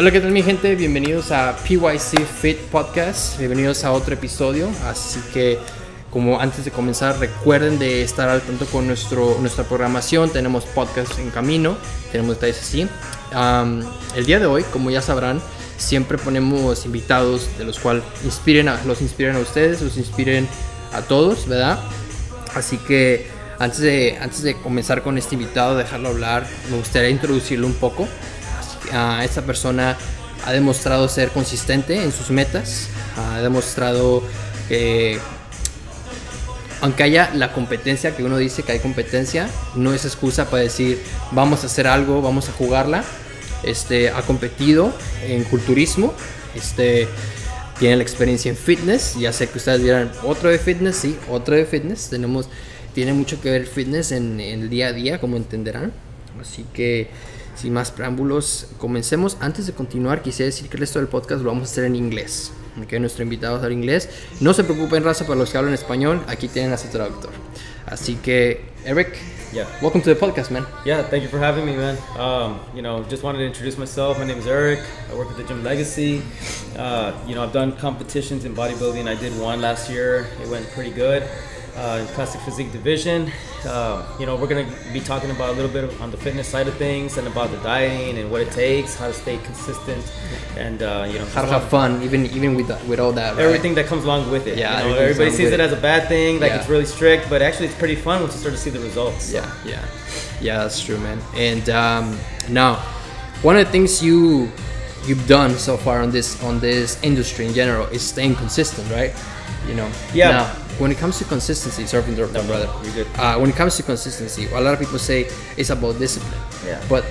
[0.00, 0.76] Hola, ¿qué tal mi gente?
[0.76, 3.38] Bienvenidos a PYC Fit Podcast.
[3.38, 4.70] Bienvenidos a otro episodio.
[4.86, 5.58] Así que,
[6.10, 10.30] como antes de comenzar, recuerden de estar al tanto con nuestro, nuestra programación.
[10.30, 11.76] Tenemos podcast en camino,
[12.12, 12.88] tenemos detalles así.
[13.34, 13.82] Um,
[14.16, 15.38] el día de hoy, como ya sabrán,
[15.76, 20.48] siempre ponemos invitados de los cuales inspiren a, los inspiren a ustedes, los inspiren
[20.94, 21.78] a todos, ¿verdad?
[22.54, 23.26] Así que
[23.58, 28.08] antes de, antes de comenzar con este invitado, dejarlo hablar, me gustaría introducirlo un poco.
[28.92, 29.96] Uh, esta persona
[30.44, 34.22] ha demostrado ser consistente en sus metas, ha demostrado
[34.68, 35.18] que
[36.80, 40.98] aunque haya la competencia, que uno dice que hay competencia, no es excusa para decir
[41.32, 43.04] vamos a hacer algo, vamos a jugarla.
[43.62, 44.90] Este, ha competido
[45.22, 46.14] en culturismo,
[46.54, 47.06] este,
[47.78, 51.54] tiene la experiencia en fitness, ya sé que ustedes vieran otro de fitness, sí, otro
[51.54, 52.48] de fitness, tenemos,
[52.94, 55.92] tiene mucho que ver fitness en, en el día a día, como entenderán,
[56.40, 57.10] así que
[57.60, 59.36] sin más preámbulos, comencemos.
[59.40, 61.94] Antes de continuar, quisiera decir que el resto del podcast lo vamos a hacer en
[61.94, 62.52] inglés.
[62.82, 64.08] Okay, nuestro invitado va a hablar inglés.
[64.40, 67.30] No se preocupen, raza, para los que hablan español, aquí tienen a su traductor.
[67.86, 69.14] Así que, Eric,
[69.52, 69.66] Yeah.
[69.82, 70.64] welcome to the podcast, man.
[70.84, 71.98] Yeah, thank you for having me, man.
[72.16, 74.16] Um, you know, just wanted to introduce myself.
[74.18, 74.78] My name is Eric.
[75.12, 76.22] I work at the Gym Legacy.
[76.78, 79.08] Uh, you know, I've done competitions in bodybuilding.
[79.08, 80.28] I did one last year.
[80.40, 81.24] It went pretty good.
[81.76, 83.30] Uh, in classic physique division.
[83.64, 86.46] Uh, you know, we're gonna be talking about a little bit of, on the fitness
[86.48, 90.04] side of things and about the dieting and what it takes, how to stay consistent,
[90.56, 93.36] and uh, you know, How to have fun, even even with that, with all that.
[93.36, 93.44] right?
[93.44, 94.58] everything that comes along with it.
[94.58, 96.58] Yeah, you know, everybody sees it as a bad thing, like Yeah.
[96.60, 99.32] it's really strict, but actually it's pretty fun once you start to see the results.
[99.32, 99.84] Yeah, yeah,
[100.40, 100.58] yeah.
[100.62, 101.18] That's true, man.
[101.36, 102.18] And um,
[102.48, 102.76] now,
[103.42, 104.50] one of the things you
[105.06, 109.12] you've done so far on this on this industry in general is staying consistent, right?
[109.68, 109.88] You know.
[110.12, 110.30] Yeah.
[110.30, 112.68] Now, when it comes to consistency, sorry for interrupting, No, brother.
[113.20, 116.40] Uh, when it comes to consistency, a lot of people say it's about discipline.
[116.66, 116.82] Yeah.
[116.88, 117.04] But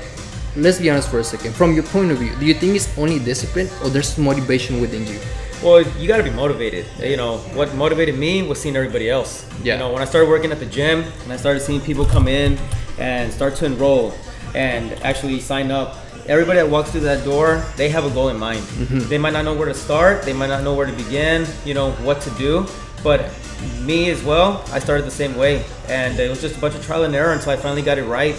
[0.56, 1.54] let's be honest for a second.
[1.54, 5.06] From your point of view, do you think it's only discipline or there's motivation within
[5.06, 5.20] you?
[5.64, 6.86] Well, you got to be motivated.
[7.00, 9.46] You know, what motivated me was seeing everybody else.
[9.64, 9.74] Yeah.
[9.74, 12.28] You know, when I started working at the gym and I started seeing people come
[12.28, 12.58] in
[12.98, 14.14] and start to enroll
[14.56, 18.38] and actually sign up, everybody that walks through that door, they have a goal in
[18.38, 18.64] mind.
[19.12, 21.74] They might not know where to start, they might not know where to begin, you
[21.74, 22.66] know, what to do,
[23.04, 23.30] but
[23.82, 25.66] me as well, I started the same way.
[25.90, 28.04] And it was just a bunch of trial and error until I finally got it
[28.06, 28.36] right.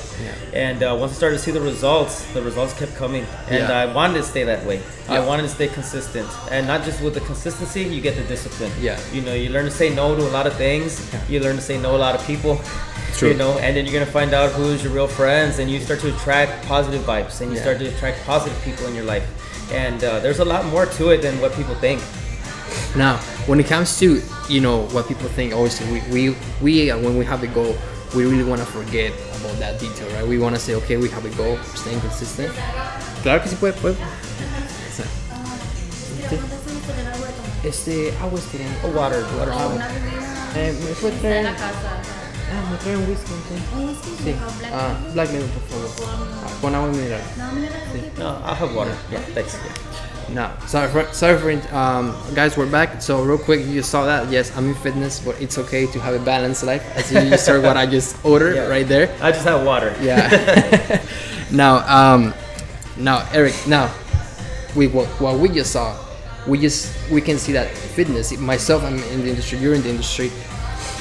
[0.55, 3.27] And uh, once I started to see the results, the results kept coming.
[3.49, 3.79] And Yeah.
[3.79, 4.81] I wanted to stay that way.
[5.09, 6.29] I wanted to stay consistent.
[6.51, 8.73] And not just with the consistency, you get the discipline.
[8.81, 8.99] Yeah.
[9.13, 11.01] You know, you learn to say no to a lot of things.
[11.29, 12.61] You learn to say no to a lot of people.
[13.15, 13.31] True.
[13.31, 15.99] You know, and then you're gonna find out who's your real friends, and you start
[16.01, 17.63] to attract positive vibes, and you Yeah.
[17.63, 19.27] start to attract positive people in your life.
[19.73, 22.01] And uh, there's a lot more to it than what people think.
[22.97, 26.99] Now, when it comes to you know what people think, obviously we we, we uh,
[26.99, 27.77] when we have a goal,
[28.17, 30.27] we really want to forget about that detail, right?
[30.27, 32.53] We want to say, okay, we have a goal, staying consistent.
[33.23, 33.97] Claro que sí puede, puede.
[37.63, 39.53] Este, agua este, Oh, water, water.
[39.53, 39.87] agua.
[40.57, 41.37] Eh, ¿Me puede Está traer?
[41.37, 42.01] en la casa.
[42.51, 43.69] Ah, me trae un whisky, entonces.
[43.77, 44.33] Un whisky Sí.
[44.33, 46.61] con black Ah, black label, por favor.
[46.61, 47.21] Con agua mineral.
[47.37, 48.11] No, mira, aquí.
[48.19, 48.95] No, I'll have water.
[49.11, 49.57] Yeah, thanks.
[50.31, 52.57] No, sorry for sorry for um, guys.
[52.57, 53.03] We're back.
[53.03, 54.31] So real quick, you saw that.
[54.31, 56.87] Yes, I'm in fitness, but it's okay to have a balanced life.
[56.97, 58.69] As you just heard what I just ordered Yeah.
[58.69, 59.11] right there.
[59.21, 59.93] I just have water.
[60.01, 61.03] Yeah.
[61.51, 62.33] now, um,
[62.97, 63.55] now Eric.
[63.67, 63.91] Now,
[64.77, 65.99] we what, what we just saw,
[66.47, 68.31] we just we can see that fitness.
[68.39, 69.59] Myself, I'm in the industry.
[69.59, 70.31] You're in the industry.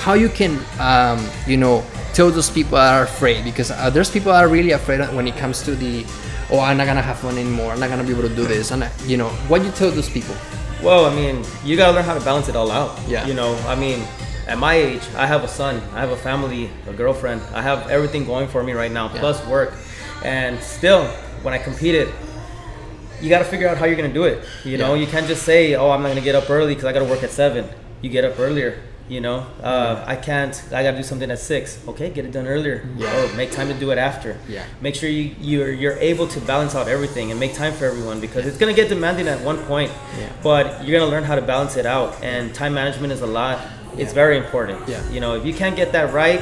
[0.01, 4.09] How you can, um, you know, tell those people that are afraid because uh, there's
[4.09, 6.03] people that are really afraid when it comes to the,
[6.51, 7.71] oh, I'm not gonna have fun anymore.
[7.71, 8.71] I'm not gonna be able to do this.
[8.71, 10.35] And you know, what you tell those people?
[10.83, 12.97] Well, I mean, you gotta learn how to balance it all out.
[13.07, 13.25] Yeah.
[13.27, 14.01] You know, I mean,
[14.47, 17.89] at my age, I have a son, I have a family, a girlfriend, I have
[17.89, 19.19] everything going for me right now, Yeah.
[19.19, 19.73] plus work.
[20.23, 21.05] And still,
[21.43, 22.07] when I competed,
[23.21, 24.43] you gotta figure out how you're gonna do it.
[24.63, 25.01] You know, Yeah.
[25.01, 27.23] you can't just say, oh, I'm not gonna get up early because I gotta work
[27.23, 27.65] at seven.
[28.01, 28.75] You get up earlier.
[29.09, 30.53] You know, uh, I can't.
[30.71, 31.79] I gotta do something at six.
[31.87, 33.23] Okay, get it done earlier, Yeah.
[33.25, 34.37] or make time to do it after.
[34.47, 34.63] Yeah.
[34.81, 38.19] Make sure you you're you're able to balance out everything and make time for everyone
[38.21, 39.91] because it's gonna get demanding at one point.
[40.19, 40.29] Yeah.
[40.43, 43.57] But you're gonna learn how to balance it out, and time management is a lot.
[43.97, 44.87] It's very important.
[44.87, 45.01] Yeah.
[45.09, 46.41] You know, if you can't get that right,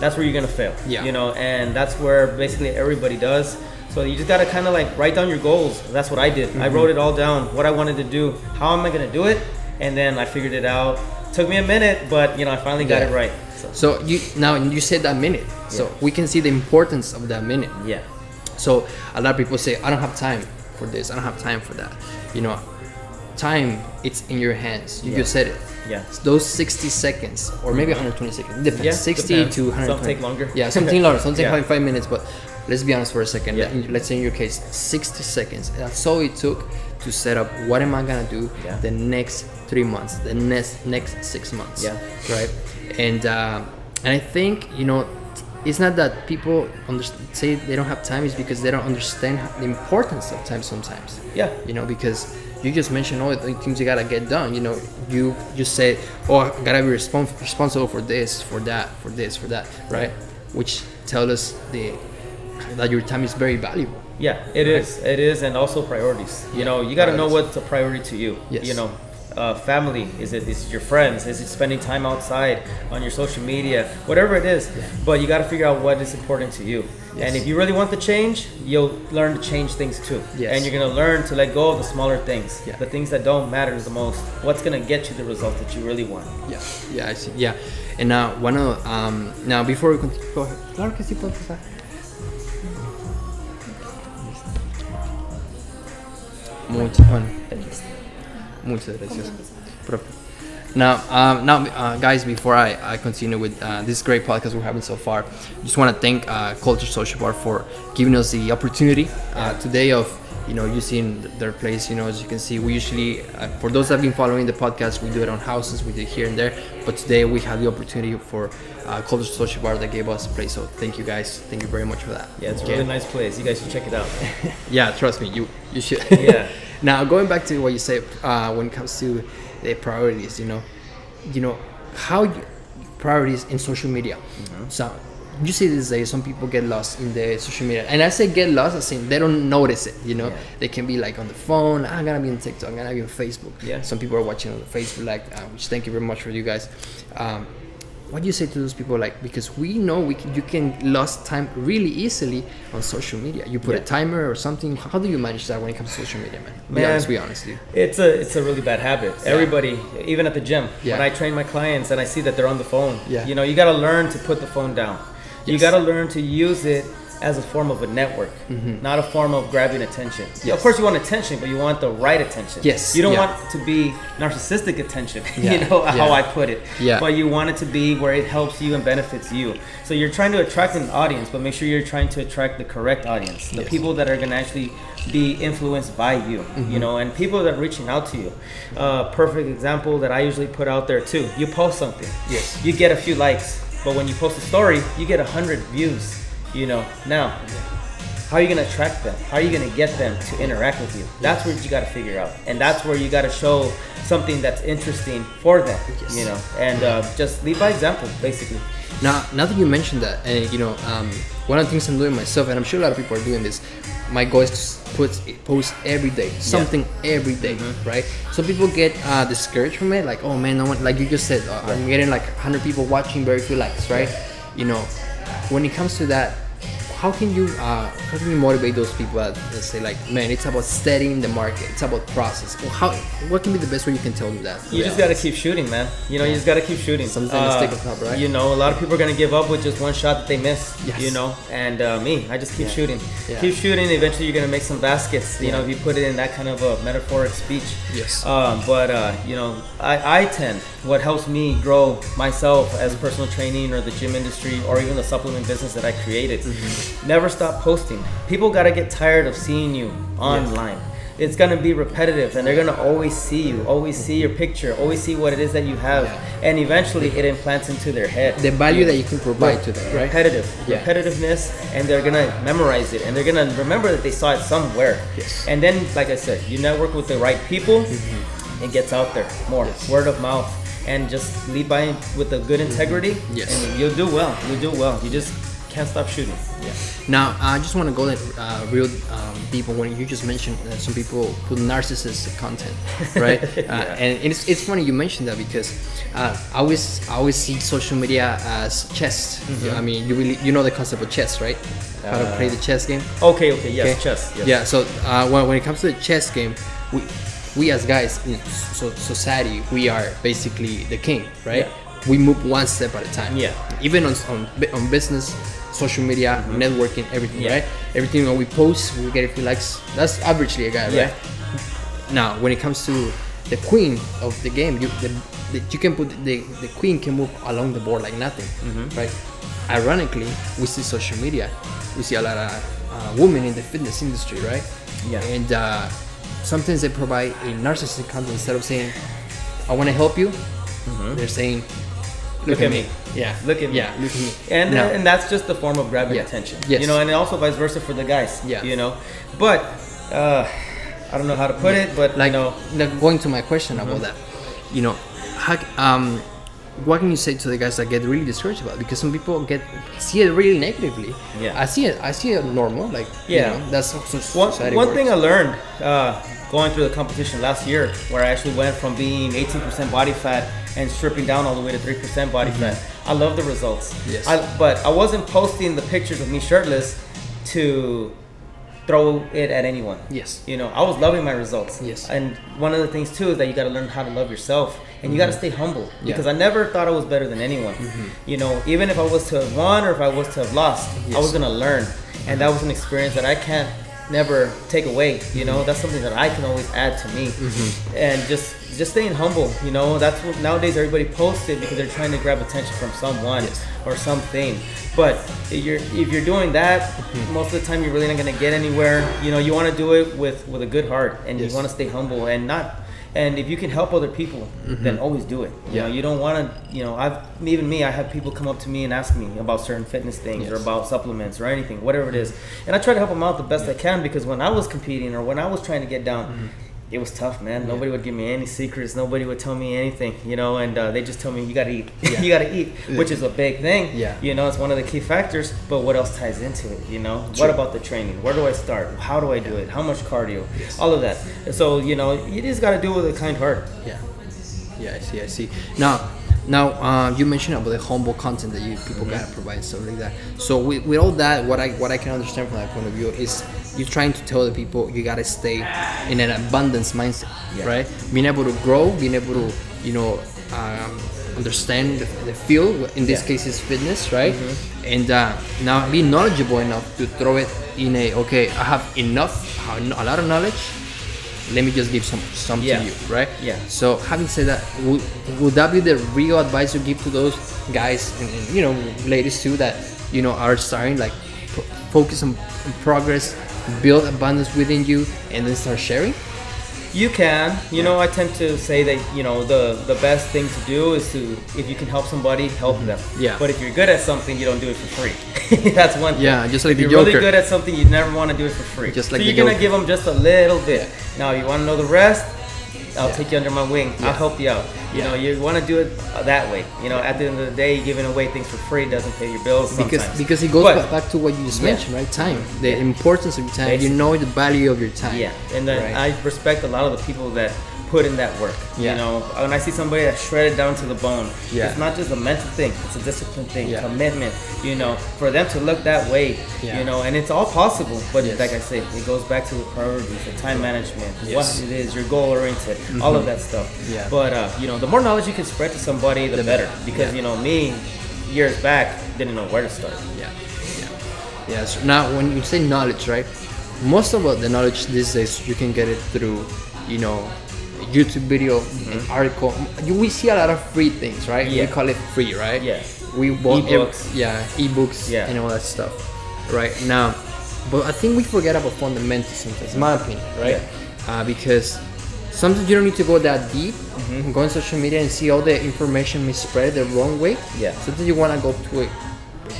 [0.00, 0.72] that's where you're gonna fail.
[0.86, 1.04] Yeah.
[1.04, 3.58] You know, and that's where basically everybody does.
[3.90, 5.82] So you just gotta kind of like write down your goals.
[5.92, 6.48] That's what I did.
[6.48, 6.62] Mm-hmm.
[6.62, 7.54] I wrote it all down.
[7.54, 8.32] What I wanted to do.
[8.54, 9.38] How am I gonna do it?
[9.78, 10.98] And then I figured it out.
[11.32, 13.08] Took me a minute, but you know, I finally got Yeah.
[13.08, 13.32] it right.
[13.56, 15.44] So So you now you said that minute.
[15.68, 15.90] So Yeah.
[16.00, 17.70] we can see the importance of that minute.
[17.86, 18.00] yeah.
[18.56, 20.42] So a lot of people say, I don't have time
[20.78, 21.10] for this.
[21.10, 21.92] I don't have time for that.
[22.34, 22.58] You know,
[23.36, 25.02] time it's in your hands.
[25.04, 25.18] You Yeah.
[25.18, 25.56] just said it.
[25.88, 26.02] Yeah.
[26.24, 28.64] Those 60 seconds or maybe 120 seconds.
[28.64, 28.84] Depends.
[28.84, 29.56] Yeah, 60 depends.
[29.56, 30.14] to Some 120.
[30.14, 30.48] take longer.
[30.54, 31.20] Yeah, something longer.
[31.20, 31.52] Something Yeah.
[31.52, 32.06] like five minutes.
[32.06, 32.26] But
[32.68, 33.56] let's be honest for a second.
[33.56, 33.68] Yeah.
[33.88, 35.70] Let's say in your case, 60 seconds.
[35.78, 36.68] That's all it took
[37.00, 38.76] to set up what am I gonna do Yeah.
[38.78, 41.82] the next three months, the next next six months.
[41.84, 41.96] Yeah.
[42.30, 42.50] Right.
[42.98, 43.62] And uh,
[44.04, 45.06] and I think you know.
[45.64, 47.02] It's not that people under-
[47.32, 51.20] say they don't have time; it's because they don't understand the importance of time sometimes
[51.34, 51.50] Yeah.
[51.66, 52.20] you know because
[52.62, 54.76] you just mentioned all the things you gotta get done you know
[55.10, 55.98] you just say
[56.28, 60.10] oh i gotta be respons- responsible for this for that for this for that right
[60.54, 61.92] which tell us the
[62.76, 64.98] that your time is very valuable Yeah, it is.
[64.98, 66.46] It is, and also priorities.
[66.54, 68.36] You know, you got to know what's a priority to you.
[68.50, 68.66] Yes.
[68.66, 68.90] You know,
[69.36, 71.26] uh, family is it is it your friends?
[71.26, 73.86] Is it spending time outside on your social media?
[74.06, 74.70] Whatever it is,
[75.04, 76.82] but you got to figure out what is important to you.
[77.16, 77.28] Yes.
[77.28, 80.20] And if you really want the change, you'll learn to change things too.
[80.36, 80.54] Yes.
[80.54, 82.76] And you're gonna learn to let go of the smaller things, Yeah.
[82.76, 84.20] the things that don't matter the most.
[84.42, 86.26] What's gonna get you the result that you really want?
[86.48, 86.60] yeah
[86.92, 87.52] yeah i see yeah
[87.98, 91.14] and now one of um now before we continue go ahead claro que sí
[96.68, 97.26] Muchas, bueno,
[98.64, 99.32] muchas gracias.
[99.86, 100.04] Profe.
[100.74, 104.60] Now, um, now, uh, guys, before I, I continue with uh, this great podcast we're
[104.60, 105.24] having so far,
[105.62, 109.92] just want to thank uh, Culture Social Bar for giving us the opportunity uh, today
[109.92, 110.06] of
[110.48, 111.90] you know using their place.
[111.90, 114.46] You know, as you can see, we usually, uh, for those that have been following
[114.46, 116.52] the podcast, we do it on houses, we do it here and there.
[116.86, 118.50] But today we had the opportunity for
[118.86, 120.52] uh, Culture Social Bar that gave us a place.
[120.52, 122.28] So thank you guys, thank you very much for that.
[122.40, 123.38] Yeah, it's a really nice place.
[123.38, 124.08] You guys should check it out.
[124.70, 126.04] Yeah, trust me, you you should.
[126.10, 126.48] Yeah.
[126.82, 129.22] now going back to what you said uh, when it comes to
[129.62, 130.62] the priorities, you know,
[131.32, 131.58] you know
[131.94, 132.44] how you,
[132.98, 134.16] priorities in social media.
[134.16, 134.68] Mm-hmm.
[134.68, 134.92] So
[135.44, 138.26] you see these days, some people get lost in the social media, and I say
[138.32, 139.94] get lost, I say they don't notice it.
[140.04, 140.36] You know, Yeah.
[140.60, 141.84] they can be like on the phone.
[141.84, 142.70] I'm gonna be on TikTok.
[142.70, 143.52] I'm gonna be on Facebook.
[143.62, 143.82] Yeah.
[143.82, 146.42] Some people are watching on Facebook, like uh, which thank you very much for you
[146.42, 146.68] guys.
[147.16, 147.46] Um,
[148.10, 150.72] what do you say to those people like because we know we can, you can
[150.94, 152.42] lose time really easily
[152.72, 155.68] on social media you put a timer or something how do you manage that when
[155.68, 156.90] it comes to social media man be Man.
[156.90, 157.58] honest be honest dude.
[157.74, 159.12] It's a it's a really bad habit.
[159.26, 160.94] Everybody, even at the gym, Yeah.
[160.94, 163.26] when I train my clients and I see that they're on the phone, Yeah.
[163.26, 164.96] you know, you got to learn to put the phone down.
[165.46, 166.84] You got to learn to use it
[167.20, 168.30] as a form of a network,
[168.80, 170.24] not a form of grabbing attention.
[170.26, 170.46] Mm-hmm.
[170.48, 170.56] Yes.
[170.56, 172.62] Of course, you want attention, but you want the right attention.
[172.62, 173.26] Yes, You don't yeah.
[173.36, 175.24] want to be narcissistic attention.
[175.36, 176.12] Yeah, You know how.
[176.12, 176.62] I put it.
[176.78, 177.00] Yeah.
[177.00, 179.54] But you want it to be where it helps you and benefits you.
[179.84, 182.64] So you're trying to attract an audience, but make sure you're trying to attract the
[182.64, 183.68] correct audience, the Yes.
[183.70, 184.70] people that are going to actually
[185.10, 186.70] be influenced by you, Mm-hmm.
[186.72, 188.32] you know, and people that are reaching out to you.
[188.76, 191.28] Uh, perfect example that I usually put out there too.
[191.36, 192.64] You post something, Yes.
[192.64, 195.60] you get a few likes, but when you post a story, you get a hundred
[195.70, 196.24] views.
[196.54, 197.38] You know, now
[198.28, 199.14] how are you gonna attract them?
[199.30, 201.04] How are you gonna get them to interact with you?
[201.20, 203.72] That's where you gotta figure out, and that's where you gotta show
[204.04, 205.78] something that's interesting for them.
[206.02, 206.16] Yes.
[206.16, 208.60] You know, and uh, just lead by example, basically.
[209.02, 211.06] now now that you mentioned that and you know um,
[211.46, 213.22] one of the things i'm doing myself and i'm sure a lot of people are
[213.30, 213.60] doing this
[214.10, 214.58] my goal is to
[214.98, 215.10] put
[215.44, 217.88] post every day something every day, Mm-hmm.
[217.88, 218.04] right
[218.34, 221.28] So people get uh, discouraged from it like oh man no one like you just
[221.30, 224.10] said uh, i'm getting like 100 people watching very few likes right
[224.58, 224.80] you know
[225.54, 226.34] when it comes to that
[226.98, 230.30] how can you uh, how can you motivate those people that, that say like man
[230.32, 232.90] it's about studying the market it's about process well, how
[233.30, 235.34] what can be the best way you can tell them that You just gotta keep
[235.34, 235.86] shooting, man.
[236.10, 237.06] You know, you just gotta keep shooting.
[237.06, 238.18] Uh, Something to stick top, right?
[238.18, 240.26] You know, a lot of people are gonna give up with just one shot that
[240.28, 240.60] they miss.
[240.86, 241.00] Yes.
[241.00, 242.72] You know, and uh, me, I just keep Yeah.
[242.78, 243.00] shooting.
[243.28, 243.40] Yeah.
[243.40, 243.88] Keep shooting.
[243.90, 245.40] Eventually, you're gonna make some baskets.
[245.40, 247.68] You know, if you put it in that kind of a metaphoric speech.
[247.94, 248.24] Yes.
[248.26, 252.96] Um, but uh, you know, I, I tend what helps me grow myself as a
[252.96, 256.40] personal training or the gym industry or even the supplement business that I created.
[256.40, 257.06] Mm-hmm.
[257.06, 258.02] Never stop posting.
[258.26, 260.78] People gotta get tired of seeing you online.
[261.18, 265.02] It's gonna be repetitive, and they're gonna always see you, always see your picture, always
[265.02, 266.20] see what it is that you have, Yeah.
[266.48, 268.38] and eventually it implants into their head.
[268.38, 270.78] the value that you can provide to them right Repetitive, Yeah.
[270.78, 275.00] repetitiveness, and they're gonna memorize it, and they're gonna remember that they saw it somewhere.
[275.16, 275.44] Yes.
[275.48, 277.84] And then, like I said, you network with the right people,
[278.62, 279.88] it gets out there more, Yes.
[279.88, 280.46] word of mouth,
[280.88, 283.50] and just lead by with a good integrity, Yes.
[283.64, 284.32] and you'll do well.
[284.48, 284.98] You'll do well.
[285.04, 285.30] You just
[285.70, 286.34] can't stop shooting.
[286.64, 286.72] Yeah.
[287.08, 290.56] Now, I just want to go uh, real um, deep on when you just mentioned
[290.64, 292.74] that some people put narcissistic content,
[293.16, 293.40] right?
[293.68, 295.68] uh, and it's, it's funny you mentioned that because
[296.14, 299.44] uh, I always I always see social media as chess.
[299.72, 301.56] I mean, you really you know the concept of chess, right?
[302.02, 303.02] How to play the chess game.
[303.22, 304.00] Okay, okay, yes, Okay.
[304.02, 304.32] chess.
[304.36, 304.46] Yes.
[304.48, 304.64] Yeah.
[304.64, 306.54] So uh, when, when it comes to the chess game,
[306.92, 307.00] we
[307.58, 311.66] we as guys in so, society we are basically the king, right?
[311.66, 312.08] Yeah.
[312.08, 313.36] We move one step at a time.
[313.36, 313.52] Yeah.
[313.82, 315.34] Even on on, on business,
[315.72, 317.50] social media, networking, everything, Mm-hmm.
[317.50, 317.60] Yeah.
[317.60, 317.96] right?
[317.98, 319.80] Everything that we post, we get a few likes.
[319.96, 321.14] That's averagely a guy, right?
[322.12, 322.92] Now, when it comes to
[323.50, 325.10] the queen of the game, you the,
[325.52, 328.96] the, you can put the, the queen can move along the board like nothing, Mm-hmm.
[328.96, 329.10] right?
[329.68, 330.24] ironically,
[330.58, 331.50] we see social media.
[331.96, 332.52] We see a lot of
[332.90, 334.64] uh, women in the fitness industry, right?
[335.10, 335.20] Yeah.
[335.28, 335.88] And uh,
[336.48, 338.90] sometimes they provide a narcissistic content instead of saying,
[339.68, 340.28] "I want to help you."
[341.16, 342.50] They're saying, Mm-hmm.
[342.50, 342.86] Look at me.
[343.14, 343.34] Yeah.
[343.44, 343.76] Look at me.
[343.76, 343.92] Yeah.
[344.00, 344.30] Look at me.
[344.56, 344.84] and No.
[344.94, 346.22] and that's just the form of grabbing Yeah.
[346.26, 346.56] attention.
[346.66, 346.80] Yes.
[346.80, 348.40] You know, and also vice versa for the guys.
[348.46, 348.62] Yeah.
[348.64, 348.90] You know,
[349.38, 349.60] but
[350.12, 350.48] uh,
[351.12, 353.42] I don't know how to put it, but like you know, like going to my
[353.42, 354.14] question about that
[354.72, 354.94] you know
[355.44, 356.20] how, um
[356.84, 358.78] what can you say to the guys that get really discouraged about it?
[358.78, 359.60] because some people get
[359.98, 361.60] see it really negatively Yeah.
[361.60, 363.52] i see it i see it normal like Yeah.
[363.54, 364.92] you know, that's so- One, one works.
[364.96, 366.20] thing I learned uh,
[366.50, 370.48] going through the competition last year, where I actually went from being 18% body fat
[370.78, 373.92] and stripping down all the way to 3% body fat, I love the results.
[373.92, 374.10] Mm-hmm.
[374.12, 374.26] Yes.
[374.26, 376.98] I, but I wasn't posting the pictures of me shirtless
[377.52, 378.12] to
[378.86, 379.98] throw it at anyone.
[380.08, 381.82] yes You know, I was loving my results.
[381.82, 382.08] Yes.
[382.08, 384.30] And one of the things too is that you got to learn how to love
[384.30, 385.90] yourself, and you got to stay humble Mm-hmm.
[385.92, 385.98] Yeah.
[385.98, 386.06] Mm-hmm.
[386.06, 387.74] because I never thought I was better than anyone.
[388.26, 390.52] You know, even if I was to have won or if I was to have
[390.54, 391.86] lost, I was gonna learn,
[392.26, 393.68] and that was an experience that I can't
[394.10, 395.20] never take away.
[395.34, 397.96] You know, that's something that I can always add to me, Mm-hmm.
[397.96, 399.50] and just just staying humble.
[399.64, 402.90] You know, that's what nowadays everybody posts it because they're trying to grab attention from
[402.92, 403.64] someone Yes.
[403.86, 404.56] or something.
[404.94, 405.14] But
[405.50, 407.34] if you're if you're doing that, Mm-hmm.
[407.34, 408.98] most of the time you're really not gonna get anywhere.
[409.22, 411.50] You know, you want to do it with with a good heart, and Yes.
[411.50, 412.66] you want to stay humble and not.
[413.18, 415.50] And if you can help other people, then always do it.
[415.50, 415.74] You Mm-hmm.
[415.76, 415.82] Yeah.
[415.88, 416.76] know, you don't want to.
[416.76, 417.16] You know, I've
[417.54, 417.78] even me.
[417.82, 420.56] I have people come up to me and ask me about certain fitness things or
[420.64, 422.28] about supplements or anything, whatever it is,
[422.66, 424.66] and I try to help them out the best I can because when I was
[424.68, 426.24] competing or when I was trying to get down.
[426.26, 426.46] Mm-hmm.
[426.90, 427.68] It was tough, man.
[427.68, 428.96] Nobody would give me any secrets.
[428.96, 430.56] Nobody would tell me anything, you know.
[430.56, 432.20] And uh, they just tell me you gotta eat, Yeah.
[432.22, 433.94] you gotta eat, which is a big thing.
[433.94, 434.16] Yeah.
[434.22, 435.52] You know, it's one of the key factors.
[435.68, 436.88] But what else ties into it?
[436.88, 437.46] You know, True.
[437.46, 438.22] what about the training?
[438.22, 438.98] Where do I start?
[438.98, 439.68] How do I do it?
[439.68, 440.46] How much cardio?
[440.58, 440.78] Yes.
[440.78, 441.18] All of that.
[441.54, 443.68] So you know, you just gotta do it with a kind heart.
[443.86, 443.98] yeah
[444.80, 446.08] yeah i see i see now
[446.48, 449.10] now uh, you mentioned about the humble content that you people Mm-hmm.
[449.10, 452.12] gotta provide stuff like that so with, with all that what i what i can
[452.12, 453.44] understand from that point of view is
[453.76, 455.58] you're trying to tell the people you gotta stay
[456.12, 457.66] in an abundance mindset Yeah.
[457.66, 459.46] right being able to grow being able to
[459.86, 460.18] you know
[460.58, 460.98] um,
[461.36, 463.28] understand the, the field in this Yeah.
[463.28, 464.34] case is fitness right
[464.84, 469.34] and uh, now be knowledgeable enough to throw it in a okay i have enough
[469.78, 470.58] a lot of knowledge
[471.52, 472.78] let me just give some some Yeah.
[472.78, 473.56] to you right Yeah.
[473.68, 475.02] so having said that, would,
[475.40, 477.34] would that be the real advice you give to those
[477.72, 478.72] guys and, and, you know
[479.06, 479.74] ladies too that
[480.12, 481.12] you know are starting like
[481.90, 483.34] focus on, on progress,
[483.82, 486.12] build abundance within you, and then start sharing?
[486.98, 487.56] You can.
[487.70, 490.94] You know, I tend to say that you know the the best thing to do
[490.94, 491.20] is to
[491.56, 492.98] if you can help somebody, help them.
[492.98, 493.22] Mm-hmm.
[493.22, 493.38] Yeah.
[493.38, 495.14] But if you're good at something, you don't do it for free.
[495.78, 496.14] That's one.
[496.14, 496.24] Thing.
[496.24, 498.46] Yeah, just like if the you're really good at something, you never want to do
[498.46, 498.90] it for free.
[498.90, 499.60] Just like so you're gonna Joker.
[499.60, 500.90] give them just a little bit.
[501.18, 502.26] Now, you want to know the rest?
[502.98, 503.14] I'll Yeah.
[503.16, 503.92] take you under my wing.
[504.00, 504.08] Yeah.
[504.08, 504.64] I'll help you out.
[504.94, 505.88] You know, you want to do it
[506.24, 506.64] that way.
[506.82, 509.30] You know, at the end of the day, giving away things for free doesn't pay
[509.30, 510.18] your bills Because sometimes.
[510.18, 512.10] because it goes But- back to what you just mentioned, right?
[512.10, 513.80] Time, the importance of your time.
[513.80, 515.16] You know the value of your time.
[515.16, 516.12] Yeah, and then Right.
[516.12, 517.52] I respect a lot of the people that
[517.90, 518.54] put in that work.
[518.76, 518.92] Yeah.
[518.92, 521.68] You know, when I see somebody that's shredded down to the bone, Yeah.
[521.68, 523.80] it's not just a mental thing; it's a discipline thing, Yeah.
[523.82, 524.32] commitment.
[524.62, 526.78] You know, for them to look that way, Yeah.
[526.78, 528.00] you know, and it's all possible.
[528.12, 528.38] But Yes.
[528.38, 531.28] like I say, it goes back to the priorities, the time management, Yes.
[531.28, 531.34] Mm-hmm.
[531.36, 533.66] what it is, you're goal oriented, all of that stuff.
[533.90, 534.06] Yeah.
[534.10, 536.68] But uh, you know, the more knowledge you can spread to somebody, the, The better.
[536.84, 537.74] Because you know, me
[538.30, 538.86] years back
[539.18, 539.94] didn't know where to start.
[540.18, 540.28] Yeah,
[540.80, 540.86] yeah,
[541.54, 541.64] yeah.
[541.64, 543.26] So now, when you say knowledge, right?
[543.84, 546.44] Most of the knowledge these days you can get it through,
[546.88, 547.18] you know,
[547.92, 548.60] YouTube video,
[548.92, 549.54] an article.
[549.84, 551.46] We see a lot of free things, right?
[551.46, 551.56] Mm-hmm.
[551.56, 551.66] Yeah.
[551.66, 552.62] We call it free, right?
[552.62, 552.82] Yeah.
[553.16, 554.14] We bought Ebooks.
[554.14, 555.26] yeah, ebooks, Yeah.
[555.28, 555.92] and all that stuff,
[556.52, 556.72] right?
[556.86, 557.14] Now,
[557.70, 560.60] but I think we forget about fundamentals sometimes, in my opinion, right?
[561.08, 561.78] Uh, because
[562.30, 563.74] sometimes you don't need to go that deep.
[563.74, 564.32] Mm-hmm.
[564.32, 567.36] Go on social media and see all the information misread the wrong way.
[567.58, 567.72] Yeah.
[567.80, 568.88] Sometimes you want to go to a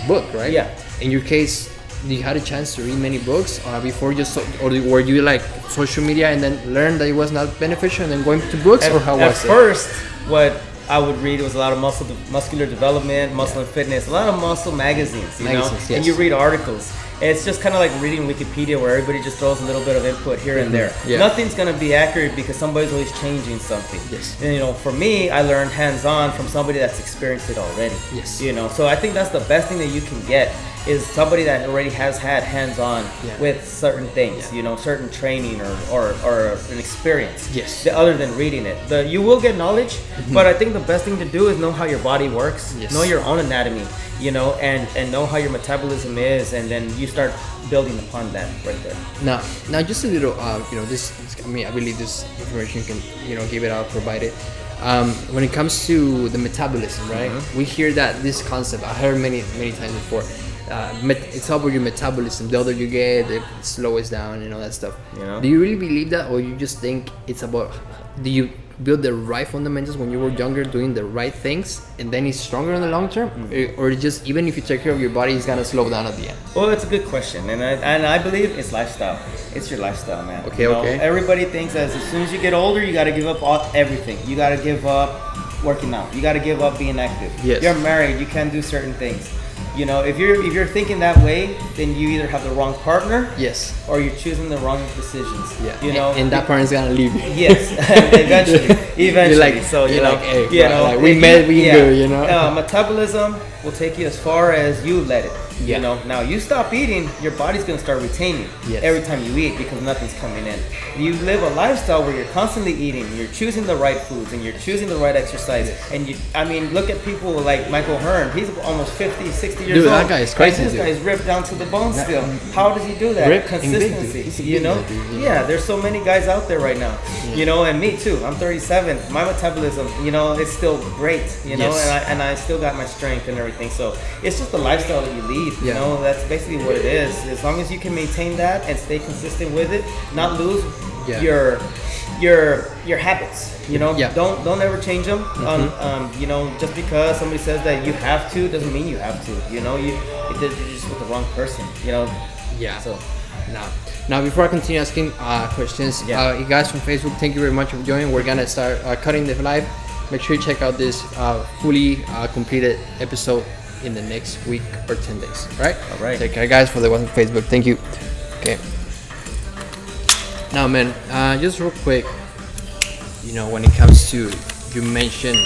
[0.06, 0.52] book, right?
[0.52, 0.68] Yeah.
[1.00, 1.72] In your case,
[2.06, 5.22] you had a chance to read many books uh, before you so, or were you
[5.22, 8.56] like social media and then learned that it was not beneficial and then going to
[8.62, 9.48] books At, or how was it?
[9.48, 9.90] first,
[10.28, 14.10] what I would read was a lot of muscle, muscular development, muscle and fitness, a
[14.10, 16.94] lot of muscle magazines, you Magazines, know, and you read articles.
[17.20, 20.06] It's just kind of like reading Wikipedia, where everybody just throws a little bit of
[20.06, 20.90] input here and there.
[20.90, 21.10] Mm-hmm.
[21.10, 21.18] Yeah.
[21.18, 24.00] Nothing's gonna be accurate because somebody's always changing something.
[24.10, 24.40] Yes.
[24.40, 27.96] And you know, for me, I learned hands-on from somebody that's experienced it already.
[28.14, 28.40] Yes.
[28.40, 30.54] You know, so I think that's the best thing that you can get
[30.88, 33.38] is somebody that already has had hands-on Yeah.
[33.38, 34.48] with certain things.
[34.48, 34.56] Yeah.
[34.56, 36.38] You know, certain training or, or, or
[36.72, 37.84] an experience Yes.
[37.84, 38.76] the- other than reading it.
[38.88, 39.98] The, you will get knowledge,
[40.32, 42.92] but I think the best thing to do is know how your body works, Yes.
[42.94, 43.84] know your own anatomy,
[44.18, 47.32] you know, and and know how your metabolism is, and then you start
[47.70, 48.96] building upon that right there.
[49.22, 52.24] Now, now just a little, uh, you know, this, this- I mean, I believe this
[52.40, 52.96] information can,
[53.28, 54.32] you know, give it out, provide it.
[54.80, 57.32] um, when it comes to the metabolism, right?
[57.32, 57.58] Mm-hmm.
[57.58, 58.84] We hear that this concept.
[58.86, 60.22] I heard many many times before.
[60.70, 62.48] Uh, met- it's all about your metabolism.
[62.48, 64.94] The older you get, it slows down and all that stuff.
[65.16, 65.40] You know?
[65.40, 67.72] Do you really believe that, or you just think it's about?
[68.22, 68.50] Do you
[68.82, 72.38] build the right fundamentals when you were younger, doing the right things, and then it's
[72.38, 73.80] stronger in the long term, Mm-hmm.
[73.80, 76.14] or just even if you take care of your body, it's gonna slow down at
[76.16, 76.38] the end?
[76.54, 79.18] Well, it's a good question, and I, and I believe it's lifestyle.
[79.54, 80.44] It's your lifestyle, man.
[80.46, 80.98] Okay, You know, okay.
[81.00, 83.68] Everybody thinks as as soon as you get older, you got to give up all,
[83.74, 84.16] everything.
[84.28, 85.10] You got to give up
[85.64, 86.14] working out.
[86.14, 87.32] You got to give up being active.
[87.44, 87.62] Yes.
[87.64, 88.20] You're married.
[88.20, 89.26] You can't do certain things.
[89.78, 92.74] You know, if you're if you're thinking that way, then you either have the wrong
[92.82, 93.72] partner Yes.
[93.88, 95.46] or you're choosing the wrong decisions.
[95.62, 95.80] Yeah.
[95.84, 97.22] You know, and, and that partner's gonna leave you.
[97.46, 97.70] Yes,
[98.12, 98.64] eventually,
[99.08, 99.36] eventually.
[99.36, 101.62] You're like- so you you're know, like, hey, you bro, know, like, we met, we
[101.62, 102.24] good, you know?
[102.24, 105.32] Uh, metabolism will take you as far as you let it.
[105.64, 105.76] Yeah.
[105.76, 108.82] You know, now you stop eating, your body's gonna start retaining Yes.
[108.82, 110.58] every time you eat because nothing's coming in.
[110.96, 114.58] You live a lifestyle where you're constantly eating, you're choosing the right foods, and you're
[114.58, 115.70] choosing the right exercise.
[115.92, 118.30] And you, I mean, look at people like Mike O'Hearn.
[118.36, 119.94] He's almost 50, 60 years Dude, old.
[119.94, 120.82] that guy is crazy, And this dude.
[120.82, 122.22] guy is ripped down to the bone still.
[122.52, 123.28] How does he do that?
[123.28, 123.92] Ripped and big.
[123.94, 124.42] Consistency.
[124.44, 124.82] You know?
[124.88, 125.28] dude, yeah.
[125.28, 126.96] Yeah, there's so many guys out there right now.
[127.34, 128.16] You know, and me too.
[128.24, 128.98] I'm 37.
[129.12, 131.26] My metabolism, you know, it's still great.
[131.44, 131.82] You know, Yes.
[131.86, 133.70] and I and I still got my strength and everything.
[133.70, 135.47] So it's just the lifestyle that you lead.
[135.62, 135.74] You Yeah.
[135.74, 137.14] know, that's basically what it is.
[137.26, 140.62] As long as you can maintain that and stay consistent with it, not lose
[141.06, 141.20] Yeah.
[141.20, 141.58] your
[142.20, 143.52] your your habits.
[143.68, 144.06] You know, Yeah.
[144.06, 144.14] Mm-hmm.
[144.20, 145.24] don't don't ever change them.
[145.46, 148.98] Um, um, you know, just because somebody says that you have to doesn't mean you
[148.98, 149.32] have to.
[149.54, 149.94] You know, you
[150.30, 151.64] it, you're just with the wrong person.
[151.84, 152.04] You know,
[152.58, 152.78] Yeah.
[152.80, 152.98] so.
[153.52, 153.64] Now,
[154.08, 156.20] now before I continue asking uh, questions, Yeah.
[156.20, 158.12] uh, you guys from Facebook, thank you very much for joining.
[158.12, 159.64] We're gonna start uh, cutting the live.
[160.10, 163.44] Make sure you check out this uh, fully uh, completed episode
[163.84, 165.46] in the next week or ten days.
[165.58, 165.76] All right.
[165.92, 166.18] All right.
[166.18, 166.70] Take care, guys.
[166.70, 167.78] For the ones on Facebook, thank you.
[168.38, 168.58] Okay.
[170.52, 172.06] Now, man, uh, just real quick,
[173.22, 174.30] you know, when it comes to
[174.72, 175.38] you mentioned,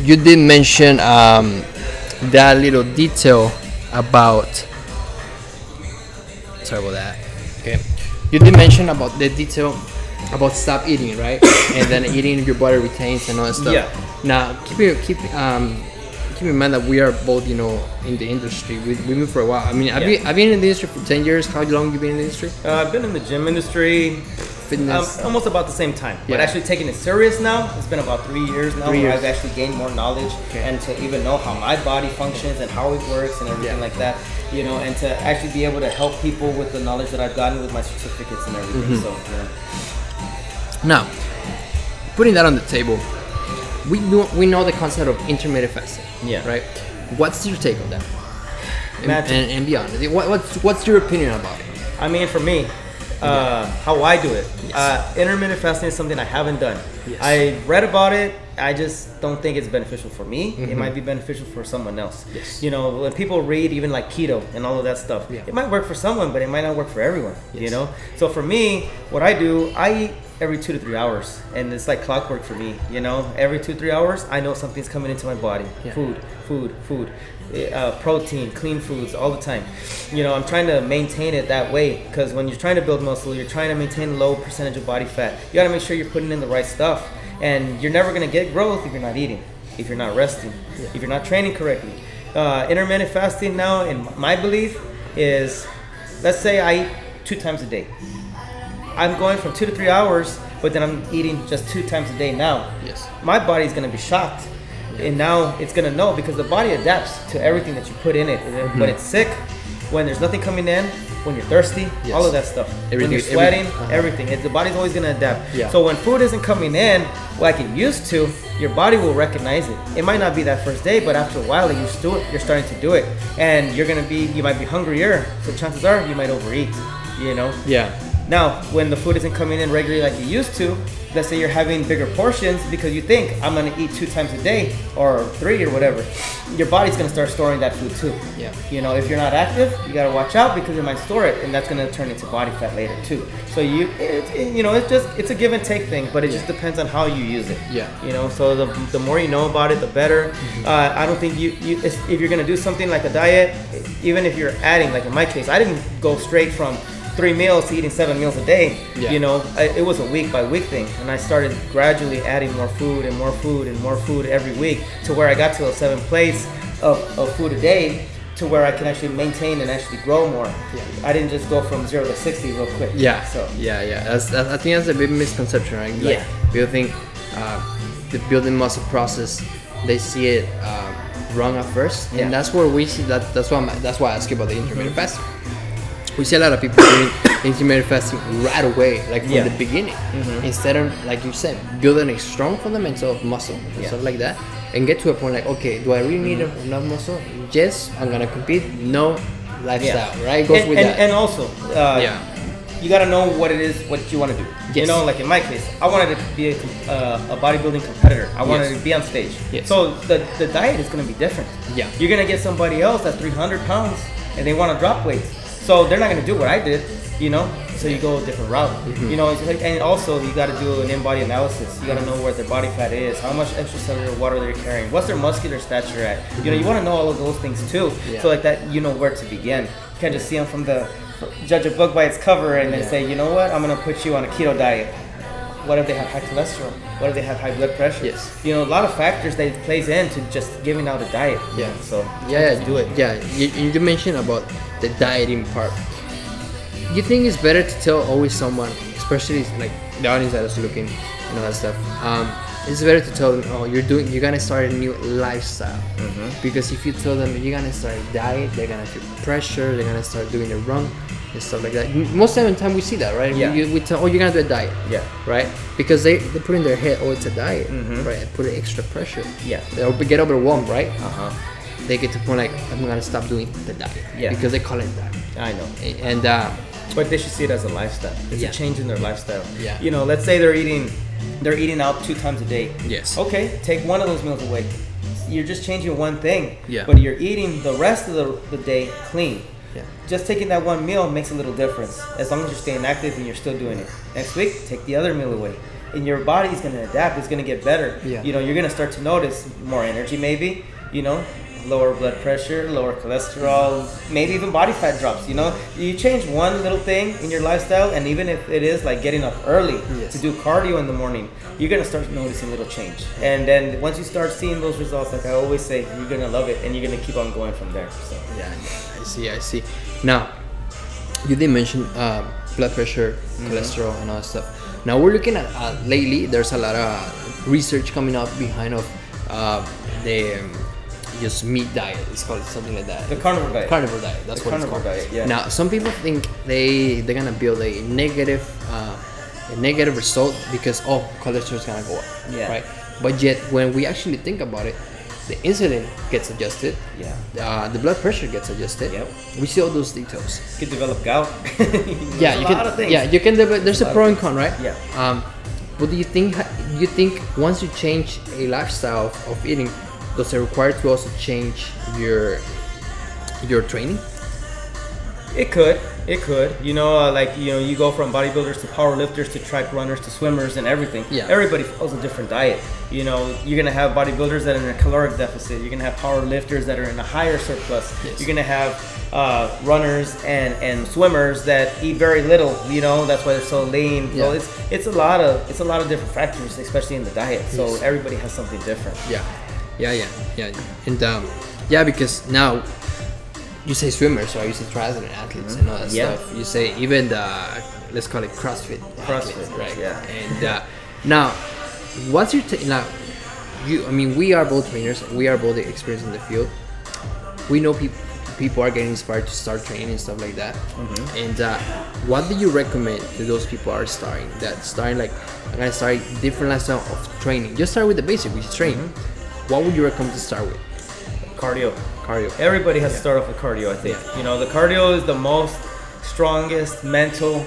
[0.00, 1.62] you did mention um,
[2.30, 3.52] that little detail
[3.92, 4.48] about
[6.64, 7.18] sorry about that.
[7.60, 7.78] Okay,
[8.30, 9.76] you did mention about the detail
[10.32, 11.42] about stop eating, right?
[11.74, 13.74] and then eating your body retains and all that stuff.
[13.74, 13.90] Yeah.
[14.24, 15.82] Now keep it, keep um
[16.40, 17.72] keep in mind that we are both you know
[18.06, 18.78] in the industry.
[18.78, 19.64] We we been for a while.
[19.68, 20.16] I mean, I've Yeah.
[20.18, 21.44] been I've been in the industry for ten years.
[21.46, 22.50] How long you been in the industry?
[22.64, 24.22] Uh, I've been in the gym industry um,
[24.70, 25.20] Fitness.
[25.26, 26.16] almost about the same time.
[26.28, 29.18] But actually taking it serious now, it's been about three years now Three where years.
[29.24, 30.62] I've actually gained more knowledge Okay.
[30.68, 33.86] and to even know how my body functions and how it works and everything Yeah.
[33.86, 34.14] like that.
[34.56, 37.36] You know, and to actually be able to help people with the knowledge that I've
[37.42, 38.96] gotten with my certificates and everything.
[38.96, 39.04] Mm-hmm.
[39.04, 39.46] So, know.
[40.94, 41.02] Now,
[42.16, 42.98] putting that on the table,
[43.88, 46.04] we know we know the concept of intermittent fasting.
[46.28, 46.46] Yeah.
[46.46, 46.62] Right.
[47.16, 48.04] What's your take on that?
[49.02, 50.10] And, and, and be honest.
[50.10, 51.66] What, what's what's your opinion about it?
[52.00, 52.66] I mean, for me,
[53.22, 56.78] uh, how I do it, uh, intermittent fasting is something I haven't done.
[57.06, 57.18] Yes.
[57.22, 58.34] I read about it.
[58.60, 60.52] I just don't think it's beneficial for me.
[60.52, 60.64] Mm-hmm.
[60.72, 62.24] It might be beneficial for someone else.
[62.34, 62.62] Yes.
[62.62, 65.42] You know, when people read even like keto and all of that stuff, Yeah.
[65.46, 67.34] it might work for someone, but it might not work for everyone.
[67.52, 67.62] Yes.
[67.62, 67.88] You know.
[68.16, 71.88] So for me, what I do, I eat every two to three hours, and it's
[71.88, 72.74] like clockwork for me.
[72.90, 75.66] You know, every two three hours, I know something's coming into my body.
[75.84, 75.92] Yeah.
[75.94, 76.16] Food,
[76.48, 77.12] food, food,
[77.74, 79.64] uh, protein, clean foods all the time.
[80.12, 83.02] You know, I'm trying to maintain it that way because when you're trying to build
[83.02, 85.38] muscle, you're trying to maintain low percentage of body fat.
[85.48, 87.08] You got to make sure you're putting in the right stuff,
[87.40, 89.42] and you're never gonna get growth if you're not eating,
[89.78, 90.52] if you're not resting,
[90.94, 91.92] if you're not training correctly.
[92.34, 94.80] Uh, intermittent fasting now, in my belief,
[95.16, 95.66] is
[96.22, 96.92] let's say I eat
[97.24, 97.86] two times a day.
[98.96, 102.18] I'm going from two to three hours, but then I'm eating just two times a
[102.18, 102.72] day now.
[102.84, 103.08] Yes.
[103.22, 104.46] My body's gonna be shocked,
[104.98, 108.28] and now it's gonna know because the body adapts to everything that you put in
[108.28, 108.40] it.
[108.40, 108.80] Mm-hmm.
[108.80, 109.28] When it's sick,
[109.90, 110.88] when there's nothing coming in,
[111.24, 112.12] when you're thirsty, Yes.
[112.14, 112.68] all of that stuff.
[112.90, 113.88] when you're every- sweating, uh-huh.
[113.98, 114.28] everything.
[114.28, 115.54] It, the body's always gonna adapt.
[115.54, 115.68] Yeah.
[115.70, 117.06] So when food isn't coming in
[117.38, 118.28] like it used to,
[118.58, 119.76] your body will recognize it.
[119.96, 122.26] It might not be that first day, but after a while, you're used to it.
[122.30, 123.04] You're starting to do it,
[123.38, 124.26] and you're gonna be.
[124.36, 126.68] You might be hungrier, so chances are you might overeat.
[127.20, 127.52] You know.
[127.66, 127.88] Yeah.
[128.28, 130.76] Now, when the food isn't coming in regularly like you used to,
[131.14, 134.42] let's say you're having bigger portions because you think I'm gonna eat two times a
[134.42, 136.04] day or three or whatever,
[136.56, 138.14] your body's gonna start storing that food too.
[138.38, 138.52] Yeah.
[138.70, 141.42] You know, if you're not active, you gotta watch out because it might store it,
[141.44, 143.26] and that's gonna turn into body fat later too.
[143.48, 146.24] So you, it, it- you know, it's just it's a give and take thing, but
[146.24, 147.58] it just depends on how you use it.
[147.70, 147.88] Yeah.
[148.04, 150.32] You know, so the, the more you know about it, the better.
[150.64, 153.54] Uh, I don't think you, you if you're gonna do something like a diet,
[154.02, 156.76] even if you're adding, like in my case, I didn't go straight from
[157.20, 158.80] three meals to eating seven meals a day.
[158.96, 159.12] Yeah.
[159.12, 162.52] You know, I, it was a week by week thing, and I started gradually adding
[162.56, 165.68] more food and more food and more food every week to where I got to
[165.68, 166.46] a seven plates
[166.82, 168.06] of, of food a day.
[168.36, 170.46] To where I can actually maintain and actually grow more.
[170.46, 170.82] Yeah.
[171.04, 172.90] I didn't just go from zero to sixty real quick.
[172.94, 173.22] Yeah.
[173.26, 174.02] So yeah, yeah.
[174.04, 175.92] That's, that, I think that's a big misconception, right?
[175.96, 176.24] Like, Yeah.
[176.50, 176.90] People think
[177.36, 177.60] uh,
[178.08, 179.44] the building muscle process,
[179.84, 180.94] they see it um,
[181.36, 182.22] wrong at first, Yeah.
[182.22, 183.34] and that's where we see that.
[183.34, 185.22] That's why I'm, that's why I ask you about the intermittent fasting.
[186.18, 187.10] We see a lot of people doing
[187.44, 189.44] intermittent fasting right away, like from Yeah.
[189.48, 189.94] the beginning,
[190.44, 193.88] instead of like you said, building a strong fundamental of muscle and Yeah.
[193.88, 194.36] stuff like that,
[194.74, 197.18] and get to a point like, okay, do I really need enough muscle?
[197.52, 198.64] Yes, I'm gonna compete.
[198.80, 199.16] No
[199.64, 200.46] lifestyle, right?
[200.46, 200.98] Goes and, with and, that.
[200.98, 201.44] and also,
[201.76, 202.16] uh, Yeah.
[202.82, 204.46] you got to know what it is, what you want to do.
[204.80, 206.56] You know, like in my case, I wanted to be a,
[206.88, 208.28] uh, a bodybuilding competitor.
[208.36, 208.78] I wanted Yes.
[208.78, 209.32] to be on stage.
[209.52, 209.68] Yes.
[209.68, 211.48] So the, the diet is going to be different.
[211.76, 211.88] Yeah.
[211.98, 213.98] You're going to get somebody else that's 300 pounds
[214.38, 215.20] and they want to drop weight.
[215.70, 216.82] So they're not going to do what I did,
[217.20, 217.46] you know?
[217.76, 218.74] So you go a different route.
[218.86, 219.08] Mm-hmm.
[219.08, 221.80] You know, it's like- and also you got to do an in-body analysis.
[221.80, 224.90] You got to know where their body fat is, how much extracellular water they're carrying,
[224.90, 226.18] what's their muscular stature at.
[226.44, 227.92] You know, you want to know all of those things too.
[228.08, 228.20] Yeah.
[228.20, 229.66] So like that, you know where to begin.
[229.66, 230.88] You can't just see them from the
[231.46, 232.88] judge a book by its cover and then Yeah.
[232.90, 234.92] say, you know what, I'm gonna put you on a keto diet.
[235.70, 236.72] What if they have high cholesterol?
[236.98, 238.06] What if they have high blood pressure?
[238.06, 238.44] Yes.
[238.44, 241.40] You know, a lot of factors that plays into just giving out a diet.
[241.56, 241.72] Yeah.
[241.78, 242.88] So yeah, just do it.
[242.98, 244.42] Yeah, you, you mentioned about
[244.80, 245.70] the dieting part.
[246.92, 249.70] You think it's better to tell always someone, especially like
[250.02, 251.76] the audience that is looking and all that stuff.
[252.02, 252.26] Um,
[252.66, 255.80] it's better to tell them, oh, you're doing, you're gonna start a new lifestyle.
[255.98, 256.42] Mm-hmm.
[256.42, 259.76] Because if you tell them you're gonna start a diet, they're gonna feel pressure.
[259.76, 260.90] They're gonna start doing it wrong
[261.32, 261.94] and stuff like that.
[262.14, 263.34] Most of the time, we see that, right?
[263.34, 263.52] Yeah.
[263.52, 264.72] We, we tell, oh, you're gonna do a diet.
[264.90, 265.02] Yeah.
[265.26, 265.46] Right?
[265.76, 268.04] Because they, they put in their head, oh, it's a diet, Mhm.
[268.04, 268.18] right?
[268.18, 269.22] And put extra pressure.
[269.44, 269.60] Yeah.
[269.74, 270.88] They'll get overwhelmed, right?
[270.88, 271.32] Uh huh.
[271.86, 274.30] they get to the point like I'm gonna stop doing the diet Yeah.
[274.30, 275.14] because they call it diet.
[275.38, 275.66] I know.
[276.02, 276.50] And uh,
[276.94, 278.14] But they should see it as a lifestyle.
[278.30, 278.50] It's Yeah.
[278.50, 279.42] a change in their lifestyle.
[279.58, 279.80] Yeah.
[279.80, 280.90] You know, let's say they're eating,
[281.42, 282.70] they're eating out two times a day.
[282.86, 284.64] yes, Okay, take one of those meals away.
[285.28, 286.58] You're just changing one thing.
[286.68, 286.84] Yeah.
[286.86, 289.42] But you're eating the rest of the, the day clean.
[289.74, 292.00] Yeah, Just taking that one meal makes a little difference.
[292.18, 293.88] As long as you're staying active and you're still doing it.
[294.14, 295.54] Next week, take the other meal away.
[295.94, 298.00] And your body's gonna adapt, it's gonna get better.
[298.04, 298.22] Yeah.
[298.22, 301.22] You know, you're gonna start to notice more energy maybe, you know,
[301.66, 305.54] lower blood pressure, lower cholesterol, maybe even body fat drops, you know.
[305.76, 309.24] You change one little thing in your lifestyle and even if it is like getting
[309.24, 310.12] up early Yes.
[310.12, 311.28] to do cardio in the morning,
[311.58, 313.04] you're gonna start noticing little change.
[313.22, 316.48] And then once you start seeing those results, like I always say, you're gonna love
[316.48, 317.90] it and you're gonna keep on going from there.
[318.08, 318.52] So yeah.
[319.00, 319.62] I see, I see.
[320.04, 320.28] Now,
[321.28, 322.22] you did mention uh,
[322.56, 323.56] blood pressure, Mm-hmm.
[323.56, 324.46] cholesterol, and all that stuff.
[324.84, 326.26] Now we're looking at uh, lately.
[326.26, 328.84] There's a lot of research coming out behind of
[329.28, 329.64] uh,
[330.04, 330.52] the um,
[331.20, 331.96] just meat diet.
[332.12, 333.08] It's called something like that.
[333.08, 333.68] the carnivore diet.
[333.68, 334.20] carnivore diet.
[334.26, 334.84] That's The what it's called.
[334.84, 335.24] diet, yeah.
[335.24, 338.96] Now, some people think they they're gonna build a negative uh,
[339.52, 342.04] a negative result because oh cholesterol is gonna go up.
[342.32, 342.48] Yeah.
[342.48, 342.64] Right.
[343.00, 344.74] But yet, when we actually think about it,
[345.28, 346.76] the insulin gets adjusted.
[346.98, 347.16] Yeah.
[347.38, 348.92] Uh, the blood pressure gets adjusted.
[348.92, 349.08] Yep.
[349.40, 350.40] We see all those details.
[350.52, 351.28] You could develop gout.
[352.18, 352.66] yeah, you a can.
[352.66, 352.92] of things.
[352.92, 353.34] Yeah, you can.
[353.34, 354.52] Develop, there's A a pro and con, right?
[354.60, 354.74] Yeah.
[354.96, 355.22] Um,
[355.78, 356.36] but do you think
[356.76, 359.70] you think once you change a lifestyle of, of eating,
[360.16, 362.38] does it require to also change your
[363.46, 363.98] your training?
[365.36, 365.80] It could.
[366.06, 366.54] It could.
[366.62, 369.72] You know, uh, like you know, you go from bodybuilders to power lifters to track
[369.72, 371.04] runners to swimmers and everything.
[371.10, 371.26] Yeah.
[371.28, 372.60] Everybody follows a different diet.
[372.90, 375.60] You know, you're gonna have bodybuilders that are in a caloric deficit.
[375.60, 377.92] You're gonna have power lifters that are in a higher surplus.
[378.04, 378.18] Yes.
[378.18, 378.72] You're gonna have
[379.12, 382.56] uh, runners and and swimmers that eat very little.
[382.68, 384.08] You know, that's why they're so lean.
[384.08, 384.24] Yeah.
[384.24, 387.10] So it's it's a lot of it's a lot of different factors, especially in the
[387.12, 387.44] diet.
[387.50, 387.82] So Yes.
[387.82, 388.96] everybody has something different.
[389.08, 389.22] Yeah,
[389.78, 390.52] yeah, yeah, yeah,
[390.86, 391.26] and um,
[391.68, 392.62] yeah, because now
[393.66, 394.46] you say swimmers, right?
[394.48, 396.16] You say triathlon athletes and all that Yeah.
[396.16, 396.36] stuff.
[396.36, 398.78] You say even the let's call it CrossFit.
[399.06, 399.76] CrossFit, athletes, right?
[399.78, 400.00] yeah.
[400.06, 400.62] And uh,
[401.04, 401.30] now,
[402.10, 402.84] what's your t- now?
[403.66, 405.06] You, I mean, we are both trainers.
[405.10, 406.48] We are both experienced in the field.
[407.50, 407.96] We know people.
[408.38, 410.54] People are getting inspired to start training and stuff like that.
[410.54, 411.16] Mm-hmm.
[411.18, 411.58] And uh,
[412.06, 414.30] what do you recommend to those people are starting?
[414.38, 415.12] That starting like
[415.48, 417.54] I'm gonna start different lifestyle of training.
[417.56, 418.78] Just start with the basic, which is training.
[418.80, 419.52] Mm-hmm.
[419.52, 420.56] What would you recommend to start with?
[421.40, 421.70] Cardio.
[422.02, 422.38] Cardio.
[422.38, 423.96] Everybody has to start off with cardio, I think.
[424.14, 425.58] You know, the cardio is the most
[426.02, 427.46] strongest mental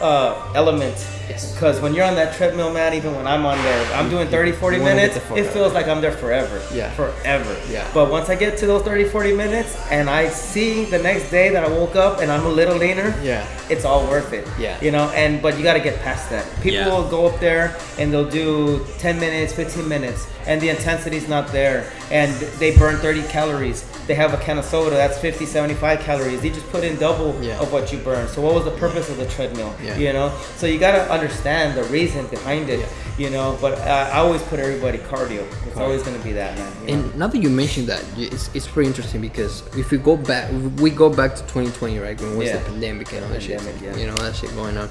[0.00, 0.96] uh, element.
[1.28, 1.52] Yes.
[1.54, 4.52] Because when you're on that treadmill, man, even when I'm on there, I'm doing 30,
[4.52, 6.60] 40 you wanna get minutes, it feels like I'm there forever.
[6.72, 6.90] Yeah.
[6.92, 7.56] Forever.
[7.70, 7.86] Yeah.
[7.94, 11.48] But once I get to those 30, 40 minutes and I see the next day
[11.50, 13.46] that I woke up and I'm a little leaner, Yeah.
[13.68, 14.46] it's all worth it.
[14.58, 14.76] Yeah.
[14.80, 16.44] You know, and but you got to get past that.
[16.60, 16.88] People Yeah.
[16.88, 21.50] will go up there and they'll do 10 minutes, 15 minutes, and the intensity's not
[21.52, 23.82] there, and they burn 30 calories.
[24.06, 26.42] They have a can of soda that's 50, 75 calories.
[26.42, 27.58] They just put in double Yeah.
[27.60, 28.28] of what you burn.
[28.28, 29.72] So what was the purpose of the treadmill?
[29.82, 29.96] Yeah.
[29.96, 32.80] You know, so you got to understand the reason behind it.
[32.80, 32.88] Yeah.
[33.16, 35.42] You know, but uh, I always put everybody cardio.
[35.42, 35.80] It's Cardio.
[35.82, 36.72] always going to be that, man.
[36.88, 37.04] you know?
[37.04, 40.50] And now that you mentioned that, it's, it's pretty interesting because if we go back,
[40.78, 42.20] we go back to 2020, right?
[42.20, 42.58] When was Yeah.
[42.58, 43.96] the pandemic and all that shit, yeah.
[43.96, 44.88] you know, that shit going on.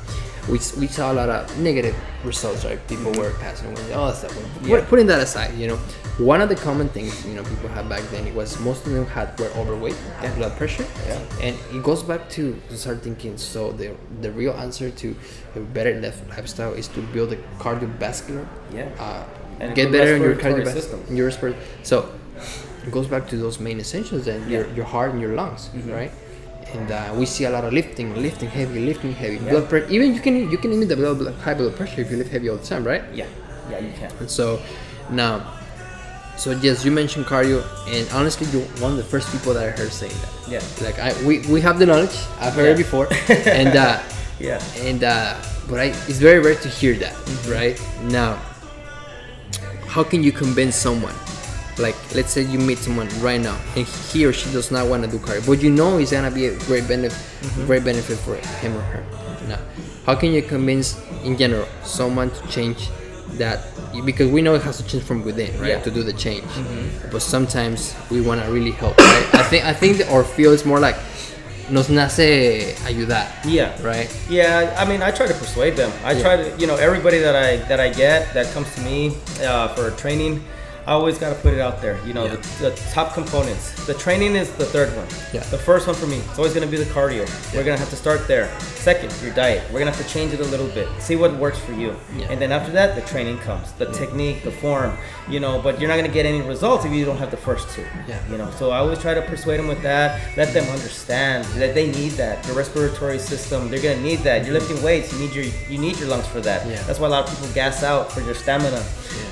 [0.47, 2.79] We, we saw a lot of negative results, right?
[2.87, 4.31] People were passing away, all that stuff.
[4.33, 4.67] Mm-hmm.
[4.67, 4.85] Yeah.
[4.89, 5.77] Putting that aside, you know,
[6.19, 8.91] one of the common things you know people had back then it was most of
[8.93, 11.19] them had were overweight, had blood pressure, Yeah.
[11.41, 13.37] and it goes back to start thinking.
[13.37, 15.15] So the the real answer to
[15.55, 18.89] a better lifestyle is to build a cardiovascular, Yeah.
[18.99, 19.23] uh,
[19.59, 20.99] And get better in your cardiovascular system.
[21.15, 21.31] your
[21.83, 22.09] So
[22.85, 24.65] it goes back to those main essentials and your, Yeah.
[24.67, 24.75] Mm-hmm.
[24.77, 26.11] your heart and your lungs, right?
[26.73, 29.35] And uh, we see a lot of lifting, lifting heavy, lifting heavy.
[29.37, 29.49] Yeah.
[29.51, 29.89] Blood pressure.
[29.89, 32.49] Even you can you can limit the blood, high blood pressure if you lift heavy
[32.49, 33.03] all the time, right?
[33.13, 33.27] Yeah.
[33.69, 34.11] Yeah, you can.
[34.19, 34.59] And so
[35.09, 35.53] now,
[36.35, 39.71] so yes, you mentioned cardio, and honestly, you're one of the first people that I
[39.71, 40.33] heard saying that.
[40.49, 40.61] Yeah.
[40.85, 42.15] Like I, we, we have the knowledge.
[42.39, 44.01] I've heard it before, and uh,
[44.39, 44.59] Yeah.
[44.81, 45.37] and uh,
[45.69, 47.51] but I, it's very rare to hear that, Mm-hmm.
[47.53, 47.77] right?
[48.11, 48.35] Now,
[49.87, 51.13] how can you convince someone?
[51.77, 55.03] Like, let's say you meet someone right now, and he or she does not want
[55.05, 57.65] to do cardio, but you know it's gonna be a great benefit, Mm-hmm.
[57.65, 59.03] great benefit for him or her.
[59.49, 59.59] Now,
[60.05, 62.89] how can you convince, in general, someone to change
[63.37, 63.59] that?
[64.05, 65.69] Because we know it has to change from within, right?
[65.69, 65.75] Yeah.
[65.75, 65.83] Mm-hmm.
[65.83, 66.45] To do the change,
[67.11, 68.97] but sometimes we want to really help.
[68.97, 69.27] Right?
[69.35, 70.95] I think I think our field is more like
[71.69, 73.71] nos nace ayudar, Yeah.
[73.83, 74.09] right?
[74.29, 75.91] Yeah, I mean, I try to persuade them.
[76.05, 76.21] I Yeah.
[76.21, 79.67] try to, you know, everybody that I that I get that comes to me uh,
[79.75, 80.43] for training,
[80.85, 81.97] I always got to put it out there.
[82.05, 82.35] You know, Yeah.
[82.35, 83.71] the, the top components.
[83.85, 85.07] The training is the third one.
[85.33, 85.41] Yeah.
[85.49, 87.25] The first one for me, it's always gonna be the cardio.
[87.53, 88.49] We're gonna have to start there.
[88.75, 89.63] Second, your diet.
[89.71, 90.87] We're gonna have to change it a little bit.
[90.99, 91.95] See what works for you.
[92.17, 92.27] Yeah.
[92.31, 93.71] And then after that, the training comes.
[93.73, 94.97] The technique, the form.
[95.29, 97.69] You know, but you're not gonna get any results if you don't have the first
[97.73, 97.85] two.
[98.07, 98.19] Yeah.
[98.29, 100.19] You know, so I always try to persuade them with that.
[100.37, 102.45] Let them understand that they need that.
[102.45, 104.45] Your respiratory system, they're gonna need that.
[104.45, 105.13] You're lifting weights.
[105.13, 106.67] You need your you need your lungs for that.
[106.67, 106.81] Yeah.
[106.83, 108.83] That's why a lot of people gas out for your stamina,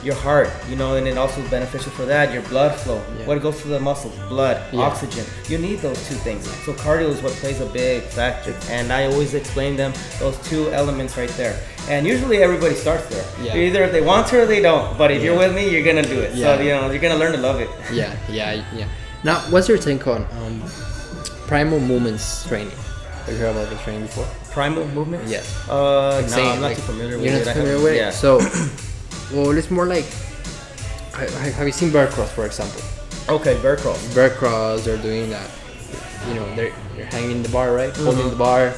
[0.03, 0.49] your heart.
[0.69, 2.33] You know, and it also beneficial for that.
[2.33, 3.01] Your blood flow.
[3.19, 3.25] Yeah.
[3.27, 4.15] What goes to the muscles?
[4.29, 4.81] Blood, Yeah.
[4.81, 5.25] oxygen.
[5.47, 6.45] You need those two things.
[6.65, 8.53] So cardio is what plays a big factor.
[8.69, 11.55] And I always explain them those two elements right there.
[11.89, 13.25] And usually everybody starts there.
[13.43, 13.55] Yeah.
[13.55, 14.97] Either if they want to or they don't.
[14.97, 15.25] But if Yeah.
[15.31, 16.33] you're with me, you're gonna do it.
[16.35, 16.55] Yeah.
[16.57, 17.69] So you know you're gonna learn to love it.
[17.91, 18.85] yeah, yeah, yeah.
[19.23, 20.63] Now, what's your take on um,
[21.47, 22.71] primal movements training?
[23.25, 24.25] Have you heard about the training before?
[24.51, 25.27] Primal movement?
[25.27, 25.45] Yes.
[25.69, 27.45] Uh, no, Saying, I'm not like, too familiar with You're it.
[27.45, 27.97] not I too familiar with it.
[27.97, 28.09] Yeah.
[28.11, 28.39] So,
[29.33, 30.05] well, it's more like,
[31.13, 32.81] ha- ha- have you seen bear cross, for example?
[33.29, 33.97] okay, bear crawl.
[34.13, 35.49] Bear cross, they're doing that.
[36.27, 37.91] You know, they're, they're hanging the bar, right?
[37.93, 38.03] Mm-hmm.
[38.05, 38.73] Holding the bar,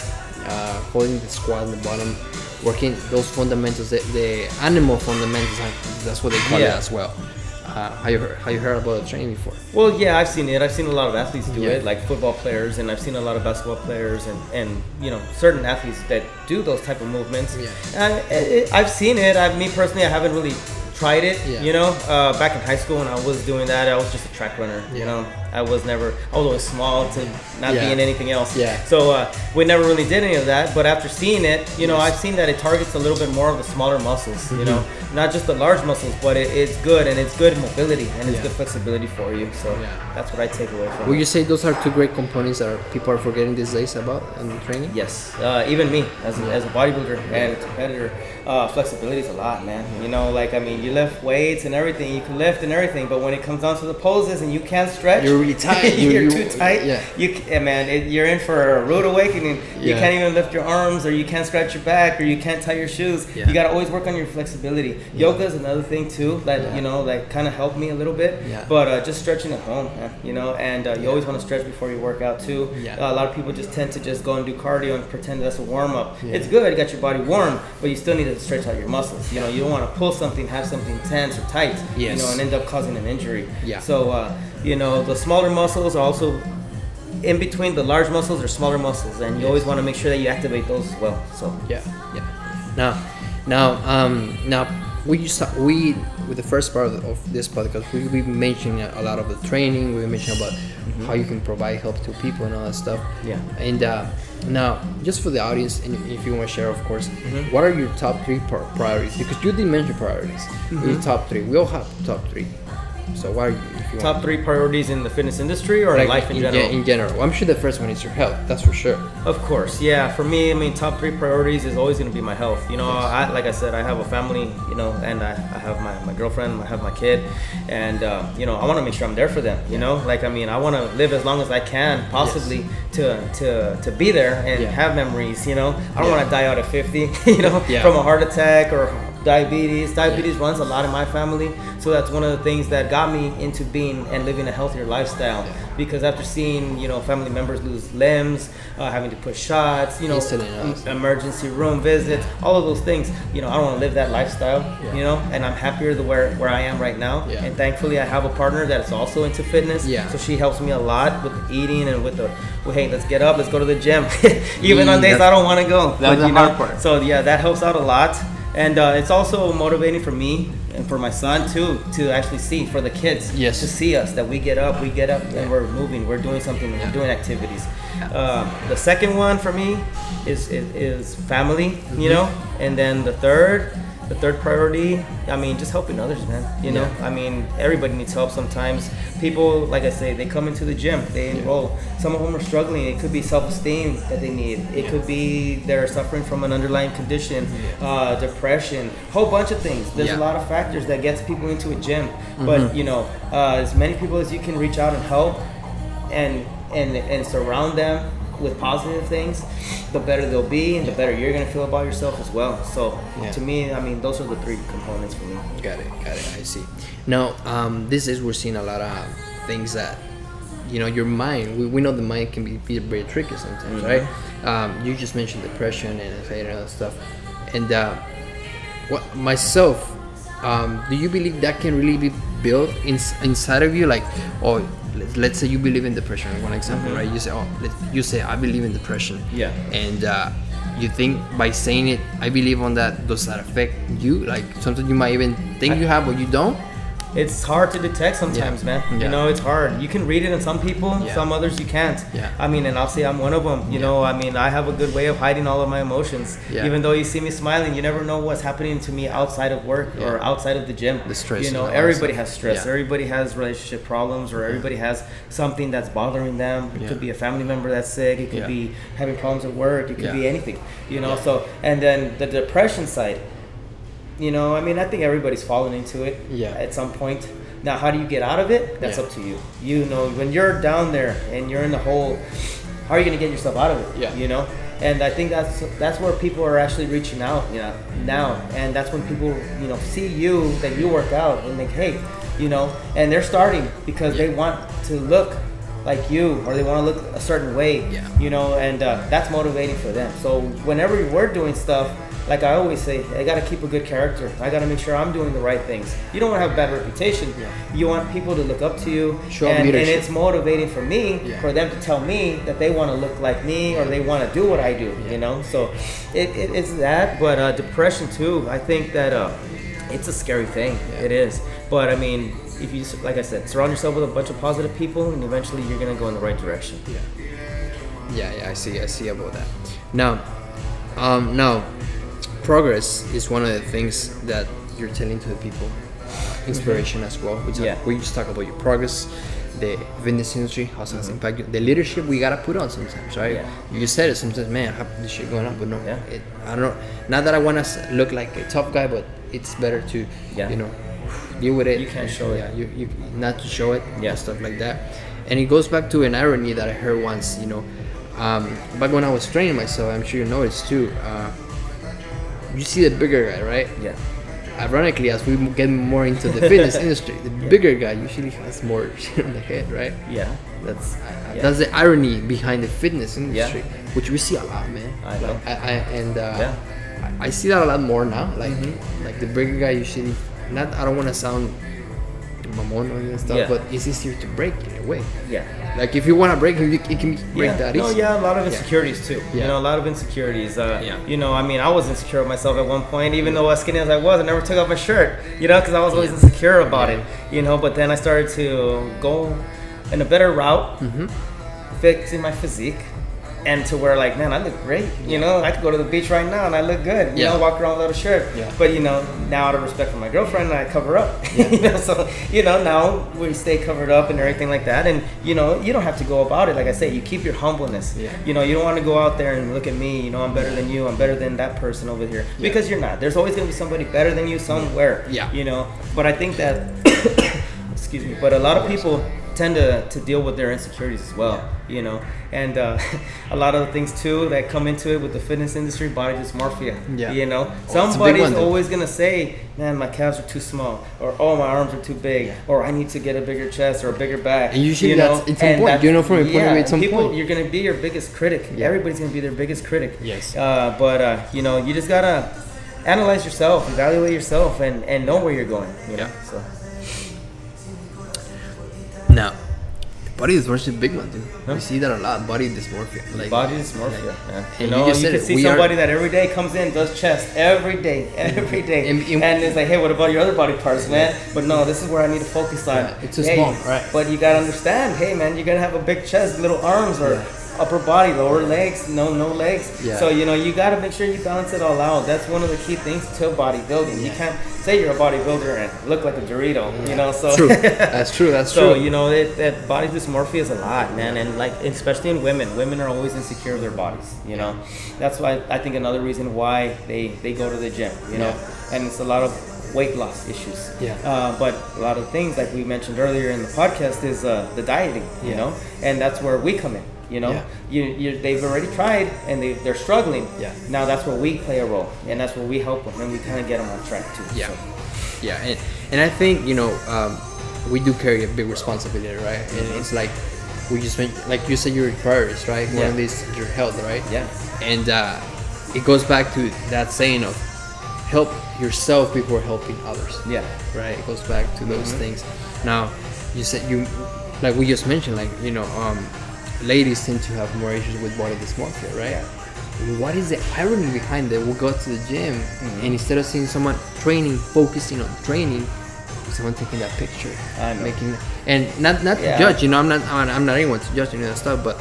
[0.46, 2.16] uh, holding the squat on the bottom,
[2.64, 5.58] working those fundamentals, the, the animal fundamentals.
[6.06, 7.14] That's what they call it as well.
[7.66, 9.54] Uh, have you heard, have you heard about the training before?
[9.74, 10.62] Well, yeah, I've seen it.
[10.62, 11.70] I've seen a lot of athletes do Yeah.
[11.70, 15.10] it, like football players, and I've seen a lot of basketball players, and, and you
[15.10, 17.56] know certain athletes that do those type of movements.
[17.58, 17.70] Yeah.
[17.96, 19.38] And it, I've seen it.
[19.38, 20.54] I, me personally, I haven't really
[20.96, 21.40] tried it.
[21.48, 21.62] Yeah.
[21.62, 24.26] You know, uh, back in high school when I was doing that, I was just
[24.26, 24.84] a track runner.
[24.92, 25.00] Yeah.
[25.00, 26.08] You know, I was never.
[26.34, 27.22] I was always small to
[27.62, 27.86] not Yeah.
[27.86, 28.58] be in anything else.
[28.58, 28.84] Yeah.
[28.86, 30.74] So uh, we never really did any of that.
[30.74, 32.06] But after seeing it, you know, Yes.
[32.14, 34.52] I've seen that it targets a little bit more of the smaller muscles.
[34.52, 35.16] You know, Mm-hmm.
[35.16, 38.38] not just the large muscles, but it, it's good and it's good mobility and it's
[38.38, 38.44] Yeah.
[38.46, 39.48] good flexibility for you.
[39.62, 39.88] So Yeah.
[40.16, 41.20] that's what I take away from Would it.
[41.20, 44.60] you say those are two great components that people are forgetting these days about in
[44.68, 44.90] training?
[44.96, 48.10] Yes, uh, even me as a, as a bodybuilder and a competitor,
[48.48, 49.84] uh, flexibility is a lot, man.
[50.02, 53.06] You know, like I mean, you lift weights and everything, you can lift and everything,
[53.08, 55.98] but when it comes down to the poses and you can't stretch, You're really tight.
[56.04, 56.86] You- you're too tight.
[56.86, 57.02] yeah.
[57.18, 59.62] You ca- man, it, you're in for a rude awakening.
[59.80, 62.62] You can't even lift your arms, or you can't scratch your back, or you can't
[62.64, 63.28] tie your shoes.
[63.36, 63.48] Yeah.
[63.48, 65.00] You gotta always work on your flexibility.
[65.14, 66.76] Yoga is another thing too that Yeah.
[66.76, 68.32] you know that kind of helped me a little bit.
[68.48, 68.66] Yeah.
[68.68, 71.46] But uh, just stretching at home, man, you know, and uh, you always want to
[71.46, 72.70] stretch before you work out too.
[72.80, 72.96] Yeah.
[72.96, 75.42] Uh, a lot of people just tend to just go and do cardio and pretend
[75.42, 76.18] that's a warm up.
[76.24, 76.34] Yeah.
[76.36, 78.88] It's good, you got your body warm, but you still need to stretch out your
[78.90, 79.32] muscles.
[79.34, 82.30] You know, you don't want to pull something, have something tense or tight, you know,
[82.32, 83.50] and end up causing an injury.
[83.66, 83.80] Yeah.
[83.80, 86.40] So, uh, you know, the smaller muscles are also
[87.24, 89.48] in between the large muscles or smaller muscles, and you Yes.
[89.50, 91.18] always want to make sure that you activate those as well.
[91.36, 91.82] So, Yeah,
[92.16, 92.22] yeah.
[92.76, 92.98] Now,
[93.48, 94.68] now, um, now
[95.06, 95.96] we to, we
[96.28, 99.96] with the first part of, this podcast, we we mentioned a lot of the training.
[99.96, 100.54] We mentioned about
[101.08, 103.00] how you can provide help to people and all that stuff.
[103.26, 103.40] Yeah.
[103.58, 104.06] And uh,
[104.48, 107.08] now, just for the audience, and if you want to share, of course,
[107.52, 108.40] what are your top three
[108.76, 109.18] priorities?
[109.18, 110.44] Because you did mention priorities.
[110.72, 111.44] Your top three.
[111.44, 112.48] We all have top three.
[113.16, 113.56] So why?
[114.00, 116.68] Top three priorities in the fitness industry or Like, life in, in, general?
[116.68, 118.36] ge- in general, I'm sure the first one is your health.
[118.48, 118.98] That's for sure.
[119.26, 120.12] Of course, yeah.
[120.12, 122.70] For me, I mean, top three priorities is always going to be my health.
[122.72, 123.04] You know, Yes.
[123.06, 125.94] I, like I said, I have a family, you know, and I, I have my,
[126.06, 127.24] my girlfriend, I have my kid,
[127.70, 129.98] and, uh, you know, I want to make sure I'm there for them, you know?
[130.08, 133.80] Like, I mean, I want to live as long as I can, possibly, to, to,
[133.84, 134.72] to be there and Yeah.
[134.72, 135.70] have memories, you know?
[135.96, 136.16] I don't Yeah.
[136.18, 137.00] want to die out at 50,
[137.32, 137.84] you know, Yeah.
[137.84, 138.88] from a heart attack or
[139.24, 139.94] diabetes.
[139.96, 143.12] Diabetes runs a lot in my family, so that's one of the things that got
[143.14, 145.46] me into being and living a healthier lifestyle.
[145.76, 150.08] Because after seeing you know family members lose limbs, uh, having to put shots, you
[150.08, 153.80] know, em- emergency room visits, all of those things, you know, I don't want to
[153.80, 154.94] live that lifestyle, Yeah.
[154.94, 157.28] you know, and I'm happier the where where I am right now.
[157.28, 157.44] Yeah.
[157.44, 159.88] And thankfully, I have a partner that is also into fitness.
[159.88, 160.08] Yeah.
[160.10, 162.30] So she helps me a lot with the eating and with the,
[162.66, 164.06] well, hey, let's get up, let's go to the gym,
[164.62, 165.98] even on days I don't want to go.
[166.00, 166.80] that's the you hard know, part.
[166.82, 168.16] So yeah, that helps out a lot,
[168.56, 172.66] and uh, it's also motivating for me and for my son too to actually see
[172.66, 173.34] for the kids.
[173.36, 173.60] Yes.
[173.62, 176.42] To see us that we get up, we get up, and we're moving, we're doing
[176.42, 177.66] something, we're doing activities.
[178.14, 179.78] Um, the second one for me
[180.26, 182.02] is is, is family, Mm-hmm.
[182.02, 182.26] you know,
[182.60, 183.74] and then the third.
[184.10, 186.44] The third priority, I mean, just helping others, man.
[186.64, 187.08] You know, Yeah.
[187.08, 188.90] I mean, everybody needs help sometimes.
[189.22, 191.78] People, like I say, they come into the gym, they enroll.
[192.00, 192.86] Some of them are struggling.
[192.88, 194.60] It could be self-esteem that they need.
[194.76, 194.90] It Yeah.
[194.92, 197.48] could be they're suffering from an underlying condition,
[197.82, 199.90] uh, depression, whole bunch of things.
[199.96, 200.18] There's Yeah.
[200.18, 202.10] a lot of factors that gets people into a gym.
[202.40, 205.40] But you know, uh, as many people as you can reach out and help,
[206.12, 208.10] and and and surround them
[208.44, 209.44] with positive things,
[209.92, 212.64] the better they'll be, and the better you're gonna feel about yourself as well.
[212.66, 213.32] So Yeah.
[213.32, 215.38] to me, I mean, those are the three components for me.
[215.62, 216.28] Got it, got it.
[216.40, 216.64] I see.
[217.08, 218.94] Now, um, this is we're seeing a lot of
[219.48, 219.98] things that,
[220.70, 221.58] you know, your mind.
[221.58, 224.04] We, we know the mind can be, be very tricky sometimes, right?
[224.44, 226.94] Um, you just mentioned depression and anxiety and other stuff,
[227.54, 227.96] and uh,
[228.90, 229.90] what myself.
[230.44, 233.86] Um, do you believe that can really be built in, inside of you?
[233.88, 234.04] Like,
[234.44, 234.60] oh,
[234.96, 236.30] let's, let's say you believe in depression.
[236.44, 237.10] One example, right?
[237.10, 237.48] You say, oh,
[237.92, 239.24] you say I believe in depression.
[239.32, 239.50] Yeah.
[239.72, 240.32] And uh,
[240.78, 243.08] you think by saying it, I believe on that.
[243.08, 244.26] Does that affect you?
[244.26, 246.58] Like something you might even think you have, but you don't.
[247.16, 248.66] It's hard to detect sometimes, Yeah.
[248.66, 248.84] man.
[248.92, 249.06] Yeah.
[249.06, 249.82] You know, it's hard.
[249.82, 251.14] You can read it in some people, Yeah.
[251.14, 252.00] some others you can't.
[252.14, 252.30] Yeah.
[252.40, 253.72] I mean, and I'll say I'm one of them.
[253.72, 256.38] You know, I mean, I have a good way of hiding all of my emotions.
[256.52, 256.66] Yeah.
[256.66, 259.66] Even though you see me smiling, you never know what's happening to me outside of
[259.66, 261.02] work or outside of the gym.
[261.08, 262.66] The stress You know, everybody has stress.
[262.66, 266.72] Everybody has relationship problems, or everybody has something that's bothering them.
[266.80, 268.20] It could be a family member that's sick.
[268.20, 269.90] It could be having problems at work.
[269.92, 270.60] It could be anything.
[270.90, 273.20] You know, so and then the depression side.
[274.24, 276.52] You know, I mean, I think everybody's fallen into it Yeah.
[276.66, 277.28] at some point.
[277.62, 278.80] Now, how do you get out of it?
[278.80, 279.04] That's Yeah.
[279.04, 279.36] up to you.
[279.62, 282.18] You know, when you're down there and you're in the hole,
[282.88, 283.88] how are you gonna get yourself out of it?
[284.00, 284.14] Yeah.
[284.16, 284.46] You know,
[284.82, 287.44] and I think that's that's where people are actually reaching out.
[287.54, 287.74] You know,
[288.06, 291.72] now, and that's when people you know see you that you work out and think,
[291.72, 291.94] hey,
[292.40, 294.56] you know, and they're starting because they want
[294.88, 295.36] to look
[295.86, 297.74] like you or they want to look a certain way.
[297.92, 298.08] Yeah.
[298.24, 300.10] You know, and uh, that's motivating for them.
[300.24, 300.30] So
[300.64, 301.90] whenever we're doing stuff.
[302.28, 304.32] Like I always say, I gotta keep a good character.
[304.40, 305.94] I gotta make sure I'm doing the right things.
[306.14, 307.34] You don't want to have a bad reputation.
[307.38, 307.52] Yeah.
[307.76, 311.20] You want people to look up to you, Show and, and it's motivating for me
[311.24, 311.42] Yeah.
[311.42, 314.26] for them to tell me that they want to look like me or they want
[314.28, 314.96] to do what I do.
[315.04, 315.12] Yeah.
[315.12, 315.72] You know, so
[316.14, 317.20] it, it, it's that.
[317.20, 318.48] But uh, depression too.
[318.50, 319.36] I think that uh,
[319.90, 320.78] it's a scary thing.
[321.02, 321.42] It is.
[321.70, 324.40] But I mean, if you just, like I said, surround yourself with a bunch of
[324.40, 326.80] positive people, and eventually you're gonna go in the right direction.
[326.88, 327.00] Yeah.
[328.14, 328.80] Yeah, yeah, I see.
[328.80, 329.48] I see about that.
[329.92, 330.24] Now,
[330.98, 331.64] um, now,
[332.44, 335.70] progress is one of the things that you're telling to the people.
[336.48, 337.42] Inspiration as well.
[337.46, 337.78] We, talk, Yeah.
[337.86, 339.08] we just talk about your progress,
[339.60, 343.36] the fitness industry, how it impact you, the leadership we gotta put on sometimes, right?
[343.36, 343.50] Yeah.
[343.72, 345.96] You said it sometimes, man, I have this shit going on, but no, Yeah.
[346.12, 346.76] it, I don't know.
[347.08, 350.50] Not that I want to look like a tough guy, but it's better to, Yeah.
[350.50, 350.70] you know,
[351.40, 351.80] deal with it.
[351.80, 352.40] You can't show it.
[352.40, 353.82] Yeah, you, you not to show it.
[354.02, 354.16] Yeah.
[354.16, 354.82] stuff like that.
[355.30, 357.38] And it goes back to an irony that I heard once.
[357.40, 357.64] You know,
[358.18, 360.92] um, back when I was training myself, I'm sure you noticed too.
[361.06, 361.32] Uh,
[362.56, 363.68] you see the bigger guy, right?
[363.82, 363.96] Yeah.
[364.60, 368.90] Ironically, as we get more into the fitness industry, the bigger guy usually has more
[368.98, 369.94] shit on the head, right?
[370.10, 370.30] Yeah.
[370.64, 370.96] That's
[371.36, 371.42] yeah.
[371.42, 373.62] That's the irony behind the fitness industry,
[373.98, 374.94] which we see a lot, man.
[375.04, 375.34] I know.
[375.34, 376.56] Like, I, I, and uh, Yeah.
[377.20, 378.32] I, I see that a lot more now.
[378.38, 379.06] Like, Mm-hmm.
[379.06, 380.14] like the bigger guy usually.
[380.52, 381.50] Not, I don't want to sound
[382.54, 383.48] mamon and stuff, Yeah.
[383.50, 385.02] but it's easier to break in a way.
[385.30, 385.44] yeah.
[385.78, 387.58] Like if you want to break him, you, you can break yeah.
[387.58, 388.52] that No, yeah, a lot of Yeah.
[388.52, 389.22] insecurities too.
[389.34, 389.42] Yeah.
[389.42, 390.58] You know, a lot of insecurities.
[390.58, 390.98] Uh, Yeah.
[391.08, 393.62] You know, I mean, I was insecure of myself at one point, even though as
[393.62, 395.20] skinny as I was, I never took off my shirt.
[395.40, 396.18] You know, because I was always Yeah.
[396.18, 396.98] insecure about Yeah.
[396.98, 397.06] it.
[397.36, 399.36] You know, but then I started to go
[399.92, 401.08] in a better route, Mm-hmm.
[401.82, 402.80] fixing my physique.
[403.46, 404.86] And to where like, man, I look great.
[405.06, 407.18] You know, I could go to the beach right now and I look good.
[407.18, 407.34] You Yeah.
[407.34, 408.34] know, walk around without a shirt.
[408.36, 408.50] Yeah.
[408.58, 411.12] But you know, now out of respect for my girlfriend, I cover up.
[411.38, 414.88] you know, so you know now we stay covered up and everything like that.
[414.88, 416.88] And you know, you don't have to go about it like I say.
[416.94, 417.96] You keep your humbleness.
[417.98, 418.12] Yeah.
[418.26, 420.02] You know, you don't want to go out there and look at me.
[420.02, 420.88] You know, I'm better than you.
[420.88, 422.48] I'm better than that person over here Yeah.
[422.48, 423.00] because you're not.
[423.02, 425.06] There's always gonna be somebody better than you somewhere.
[425.10, 425.30] Yeah.
[425.34, 426.56] You know, but I think that.
[427.72, 428.16] excuse me.
[428.20, 429.04] But a lot of people
[429.36, 432.02] tend to, to deal with their insecurities as well, you know.
[432.32, 432.78] And uh,
[433.32, 436.18] a lot of the things too that come into it with the fitness industry, body
[436.18, 436.76] dysmorphia.
[436.98, 437.12] Yeah.
[437.12, 441.16] You know, Oh, a somebody's always gonna say, "Man, my calves are too small," or
[441.20, 442.36] "Oh, my arms are too big," Yeah.
[442.48, 444.98] or "I need to get a bigger chest or a bigger back." And usually you
[444.98, 445.10] know?
[445.16, 447.16] that's- it's And that's- You know from your point yeah, it's on people, point.
[447.18, 448.44] You're gonna be your biggest critic.
[448.56, 448.68] Yeah.
[448.68, 449.98] Everybody's gonna be their biggest critic.
[450.02, 450.36] Yes.
[450.36, 452.30] Uh, but uh, you know, you just gotta
[452.86, 455.74] analyze yourself, evaluate yourself, and and know where you're going.
[455.90, 456.08] You know?
[456.08, 456.24] Yeah.
[456.30, 456.42] So.
[460.24, 461.22] Body dysmorphia is a big one, dude.
[461.46, 461.56] Huh?
[461.56, 462.26] We see that a lot.
[462.26, 463.04] Body dysmorphia.
[463.18, 464.06] Like, Body dysmorphia.
[464.08, 466.08] like- and You you know, you, said can it, see we are- somebody that every
[466.10, 469.78] day comes in, does chest every day, every day, And- and, and- it's like, hey,
[469.84, 471.14] what about your other body parts, man?
[471.34, 472.78] But no, this is where I need to focus on.
[472.78, 473.84] Yeah, it's too Hey, small, right.
[473.92, 477.16] But you gotta understand, hey, man, you're gonna have a big chest, little arms, or
[477.16, 477.24] Yeah.
[477.60, 479.82] Upper body, lower legs, no, no legs.
[479.84, 479.98] Yeah.
[479.98, 482.06] So you know, you gotta make sure you balance it all out.
[482.06, 484.02] That's one of the key things to bodybuilding.
[484.04, 487.12] You can't say you're a bodybuilder and look like a Dorito, you know.
[487.12, 487.48] So True.
[487.94, 488.32] That's true.
[488.32, 488.84] That's so true.
[488.84, 492.56] you know it, that body dysmorphia is a lot, man, and like especially in women,
[492.58, 494.16] women are always insecure of their bodies.
[494.28, 494.58] You know,
[495.00, 497.92] that's why I think another reason why they they go to the gym.
[498.12, 498.34] You know,
[498.72, 499.32] and it's a lot of
[499.76, 500.72] weight loss issues.
[500.80, 500.94] Yeah.
[501.04, 504.48] Uh, but a lot of things like we mentioned earlier in the podcast is uh,
[504.56, 505.04] the dieting.
[505.24, 505.38] You Yeah.
[505.38, 506.84] know, and that's where we come in.
[507.10, 507.44] You know, Yeah.
[507.70, 510.28] you, you they've already tried and they they're struggling.
[510.40, 510.54] Yeah.
[510.70, 513.20] Now that's where we play a role, and that's where we help them, and we
[513.20, 514.24] kind of get them on track too.
[514.36, 514.56] Yeah, So,
[515.22, 515.60] yeah, and,
[515.92, 517.18] and I think you know um,
[517.72, 519.44] we do carry a big responsibility, right?
[519.58, 520.10] And it's like
[520.72, 522.68] we just mentioned, like you said, your priorities, right?
[522.70, 522.88] One Yeah.
[522.90, 524.02] of these your health, right?
[524.12, 524.26] Yeah.
[524.62, 525.20] And uh,
[525.76, 527.36] it goes back to that saying of
[528.08, 528.30] help
[528.62, 530.18] yourself before helping others.
[530.28, 530.44] Yeah.
[530.76, 530.98] Right.
[530.98, 531.98] It goes back to those Mm-hmm.
[532.00, 532.24] things.
[532.64, 532.90] Now,
[533.36, 533.86] you said you,
[534.42, 535.98] like we just mentioned, like you know, um,
[536.64, 539.12] ladies tend to have more issues with body dysmorphia, right?
[539.12, 539.26] Yeah.
[540.00, 541.40] What is the irony behind that?
[541.46, 542.80] We'll go to the gym Mm-hmm.
[542.86, 545.66] and instead of seeing someone training, focusing on training,
[546.32, 547.84] someone taking that picture, I know.
[547.84, 548.16] making
[548.48, 549.38] and not not Yeah.
[549.38, 549.64] to judge.
[549.64, 551.76] You know, I'm not I'm, I'm not anyone to judge any of that stuff, but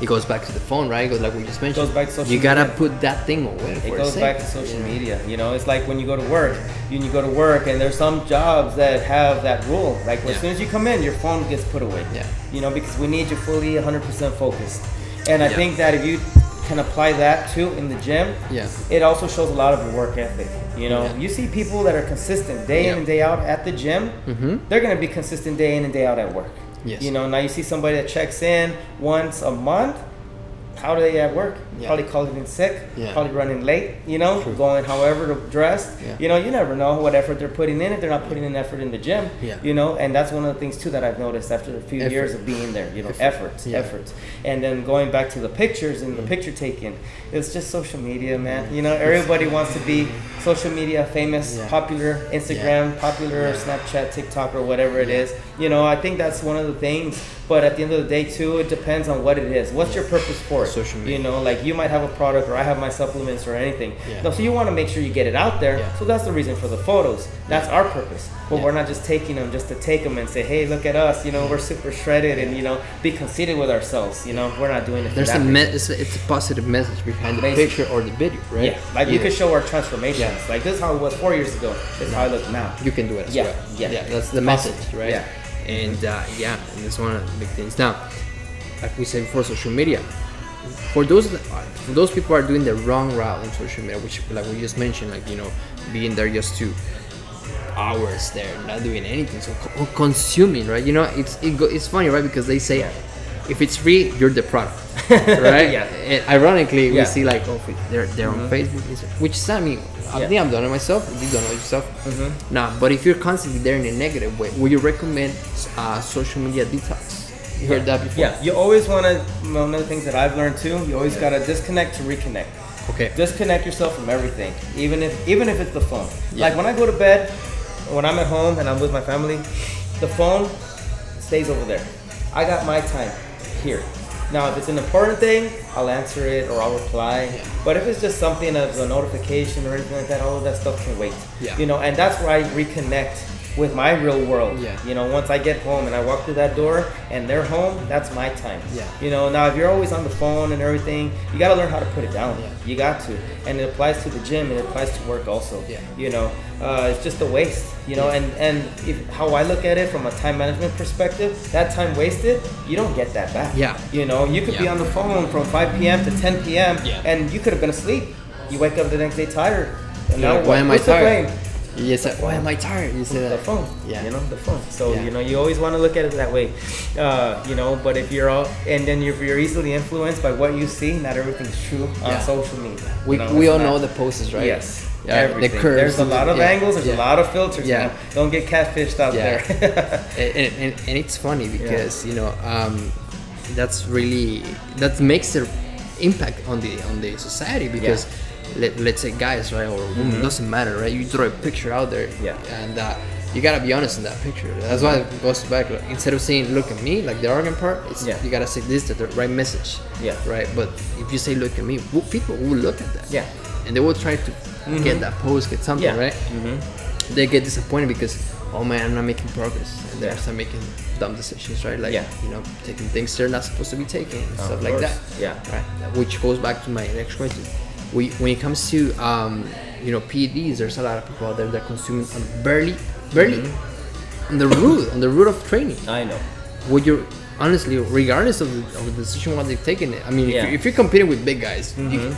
[0.00, 1.04] it goes back to the phone, right?
[1.06, 1.84] It goes like we just mentioned.
[1.84, 2.76] It Goes back to social you gotta media.
[2.76, 3.72] put that thing away.
[3.84, 5.20] It goes back to social media.
[5.26, 6.56] You know, it's like when you go to work,
[6.90, 9.98] you, you go to work, and there's some jobs that have that rule.
[10.06, 10.30] Like Yeah.
[10.32, 12.04] as soon as you come in, your phone gets put away.
[12.14, 12.26] Yeah.
[12.52, 14.82] You know, because we need you fully 100% focused.
[15.28, 15.56] And I Yeah.
[15.56, 16.18] think that if you
[16.66, 18.66] can apply that too in the gym, Yeah.
[18.90, 20.46] it also shows a lot of your work ethic.
[20.78, 21.16] You know, Yeah.
[21.22, 22.92] you see people that are consistent day Yeah.
[22.92, 24.10] in and day out at the gym.
[24.26, 24.60] Mhm.
[24.68, 26.48] They're gonna be consistent day in and day out at work.
[26.84, 27.02] Yes.
[27.02, 29.96] You know, now you see somebody that checks in once a month.
[30.76, 31.56] How do they at work?
[31.80, 31.88] Yeah.
[31.88, 32.82] Probably calling in sick.
[32.96, 33.12] Yeah.
[33.12, 33.96] Probably running late.
[34.06, 34.54] You know, True.
[34.54, 36.00] going however dressed.
[36.00, 36.16] Yeah.
[36.18, 38.54] You know, you never know what effort they're putting in if they're not putting in
[38.54, 39.30] effort in the gym.
[39.42, 39.58] Yeah.
[39.62, 42.00] You know, and that's one of the things too that I've noticed after a few
[42.00, 42.12] Effort.
[42.12, 42.94] years of being there.
[42.94, 43.22] You know, Effort.
[43.30, 43.78] efforts, Yeah.
[43.78, 44.14] efforts,
[44.44, 46.28] and then going back to the pictures and the mm-hmm.
[46.28, 46.98] picture taking.
[47.32, 48.66] It's just social media, man.
[48.66, 48.74] Mm-hmm.
[48.74, 50.08] You know, everybody wants to be
[50.40, 53.54] social media famous, popular, Instagram, popular.
[53.54, 55.34] Snapchat, TikTok, or whatever it is.
[55.58, 57.22] You know, I think that's one of the things.
[57.48, 59.72] But at the end of the day, too, it depends on what it is.
[59.72, 60.68] What's your purpose for it?
[60.68, 61.16] Social media.
[61.16, 63.92] You know, like you might have a product, or I have my supplements, or anything.
[64.08, 64.22] Yeah.
[64.22, 65.78] No, so you want to make sure you get it out there.
[65.78, 65.94] Yeah.
[65.98, 67.28] So that's the reason for the photos.
[67.48, 68.28] That's our purpose.
[68.48, 68.64] But Yeah.
[68.64, 71.24] we're not just taking them just to take them and say, hey, look at us.
[71.24, 74.26] You know, we're super shredded, and you know, be conceited with ourselves.
[74.26, 75.10] You know, we're not doing it.
[75.10, 77.68] For There's that a me- it's, a, it's a positive message behind the Basic.
[77.70, 78.64] picture or the video, right?
[78.64, 79.22] Yeah, like we Yeah.
[79.22, 80.20] could show our transformations.
[80.20, 80.48] Yeah.
[80.48, 81.72] Like this is how it was four years ago.
[81.98, 82.72] This is how I look now.
[82.82, 83.54] you can do it as Yeah, well.
[83.76, 83.90] yeah.
[83.90, 84.02] Yeah.
[84.08, 84.74] that's the Possible.
[84.76, 85.10] message, right?
[85.10, 85.24] Yeah.
[85.66, 87.78] And uh, yeah, and that's one of the big things.
[87.78, 87.94] Now,
[88.82, 90.00] like we said before, social media.
[90.92, 94.20] For those for those people who are doing the wrong route on social media, which
[94.30, 95.50] like we just mentioned, like you know,
[95.92, 96.72] being there just to
[97.76, 100.84] hours there, not doing anything, so co- consuming, right?
[100.84, 102.22] You know, it's it go, it's funny, right?
[102.22, 102.80] Because they say.
[102.80, 102.92] Yeah.
[103.48, 104.78] If it's free, you're the product,
[105.10, 105.72] right?
[105.72, 105.82] Yeah.
[106.06, 107.58] And ironically, we see like, oh,
[107.90, 108.78] they're they're on Facebook,
[109.20, 109.80] which is I mean,
[110.14, 110.28] I Yeah.
[110.28, 111.02] think I've done it myself.
[111.20, 111.82] You done it yourself.
[112.06, 112.30] Mhm.
[112.52, 115.34] Nah, but if you're constantly there in a negative way, would you recommend
[115.76, 117.19] uh, social media detox?
[117.60, 118.20] You heard that before?
[118.20, 119.18] Yeah, you always want to.
[119.52, 122.48] One of the things that I've learned too, you always got to disconnect to reconnect.
[122.90, 123.12] Okay.
[123.14, 126.08] Disconnect yourself from everything, even if even if it's the phone.
[126.32, 126.48] Yeah.
[126.48, 127.30] Like when I go to bed,
[127.92, 129.36] when I'm at home and I'm with my family,
[130.00, 130.48] the phone
[131.20, 131.84] stays over there.
[132.34, 133.12] I got my time
[133.62, 133.82] here.
[134.32, 137.24] Now, if it's an important thing, I'll answer it or I'll reply.
[137.24, 137.44] Yeah.
[137.64, 140.56] But if it's just something as a notification or anything like that, all of that
[140.56, 141.14] stuff can wait.
[141.40, 141.58] Yeah.
[141.58, 143.18] You know, and that's where I reconnect
[143.56, 144.58] with my real world.
[144.60, 144.78] Yeah.
[144.86, 147.76] You know, once I get home and I walk through that door and they're home,
[147.88, 148.60] that's my time.
[148.74, 148.86] Yeah.
[149.02, 151.70] You know, now if you're always on the phone and everything, you got to learn
[151.70, 152.38] how to put it down.
[152.40, 152.50] Yeah.
[152.66, 155.62] You got to, and it applies to the gym and it applies to work also.
[155.68, 155.80] Yeah.
[155.98, 156.30] You know,
[156.60, 157.66] uh, it's just a waste.
[157.88, 161.34] You know, and and if, how I look at it from a time management perspective,
[161.50, 163.56] that time wasted, you don't get that back.
[163.56, 163.76] Yeah.
[163.92, 166.04] You know, you could be on the phone from 5 p.m.
[166.04, 166.78] to 10 p.m.
[166.84, 167.02] Yeah.
[167.04, 168.04] and you could have been asleep.
[168.50, 169.74] You wake up the next day tired.
[170.12, 171.30] And You're now why what- am I tired?
[171.80, 173.40] You say, "Why am I tired?" You say the that.
[173.40, 173.66] phone.
[173.86, 174.04] Yeah.
[174.04, 174.60] You know, the phone.
[174.70, 175.02] So Yeah.
[175.04, 176.52] you know, you always want to look at it that way.
[176.98, 180.54] Uh, you know, but if you're all, and then if you're easily influenced by what
[180.54, 182.20] you see, not everything's true on Yeah.
[182.32, 182.90] social media.
[183.06, 184.44] We, You know, we all not- know the poses, right?
[184.46, 184.66] Yes.
[185.06, 185.60] Yeah, the everything.
[185.60, 186.74] curves There's a lot of yeah, angles.
[186.74, 186.96] There's yeah.
[187.00, 187.66] a lot of filters.
[187.66, 187.88] Yeah.
[188.14, 189.40] Don't get catfished out Yeah.
[189.40, 190.04] there.
[190.18, 192.92] and, and, and it's funny because you know um,
[193.56, 194.42] that's really
[194.76, 195.48] that makes the
[196.00, 198.06] impact on the on the society because
[198.56, 201.90] let, let's say guys right or women doesn't matter right you throw a picture out
[201.90, 202.24] there Mm-hmm.
[202.24, 202.36] Yeah.
[202.60, 202.94] and uh,
[203.34, 206.20] you gotta be honest in that picture that's why it goes back like, instead of
[206.20, 208.20] saying look at me like the arrogant part it's Yeah.
[208.24, 210.16] you gotta say this the right message Yeah.
[210.28, 211.78] right but if you say look at me
[212.10, 213.24] people will look at that Yeah.
[213.66, 214.32] and they will try to
[214.82, 215.96] get that post get something Yeah.
[215.96, 217.14] right mm-hmm.
[217.14, 218.18] they get disappointed because
[218.52, 220.16] oh man I'm not making progress and they Yeah.
[220.16, 220.60] start making
[220.98, 222.04] dumb decisions right like Yeah.
[222.24, 224.98] you know taking things they're not supposed to be taking and stuff like that.
[225.20, 225.34] Yeah.
[225.54, 225.64] right
[225.96, 227.42] which goes back to my next question
[227.92, 229.48] we, when it comes to um,
[229.82, 232.76] you know PEDs there's a lot of people out there that consume on barely
[233.14, 234.32] barely Mm-hmm.
[234.32, 236.18] on the root on the root of training I know.
[236.68, 237.06] would you
[237.38, 240.44] honestly regardless of the, of the decision what they've taken I mean Yeah.
[240.44, 242.14] if, you, if you're competing with big guys you, Mhm.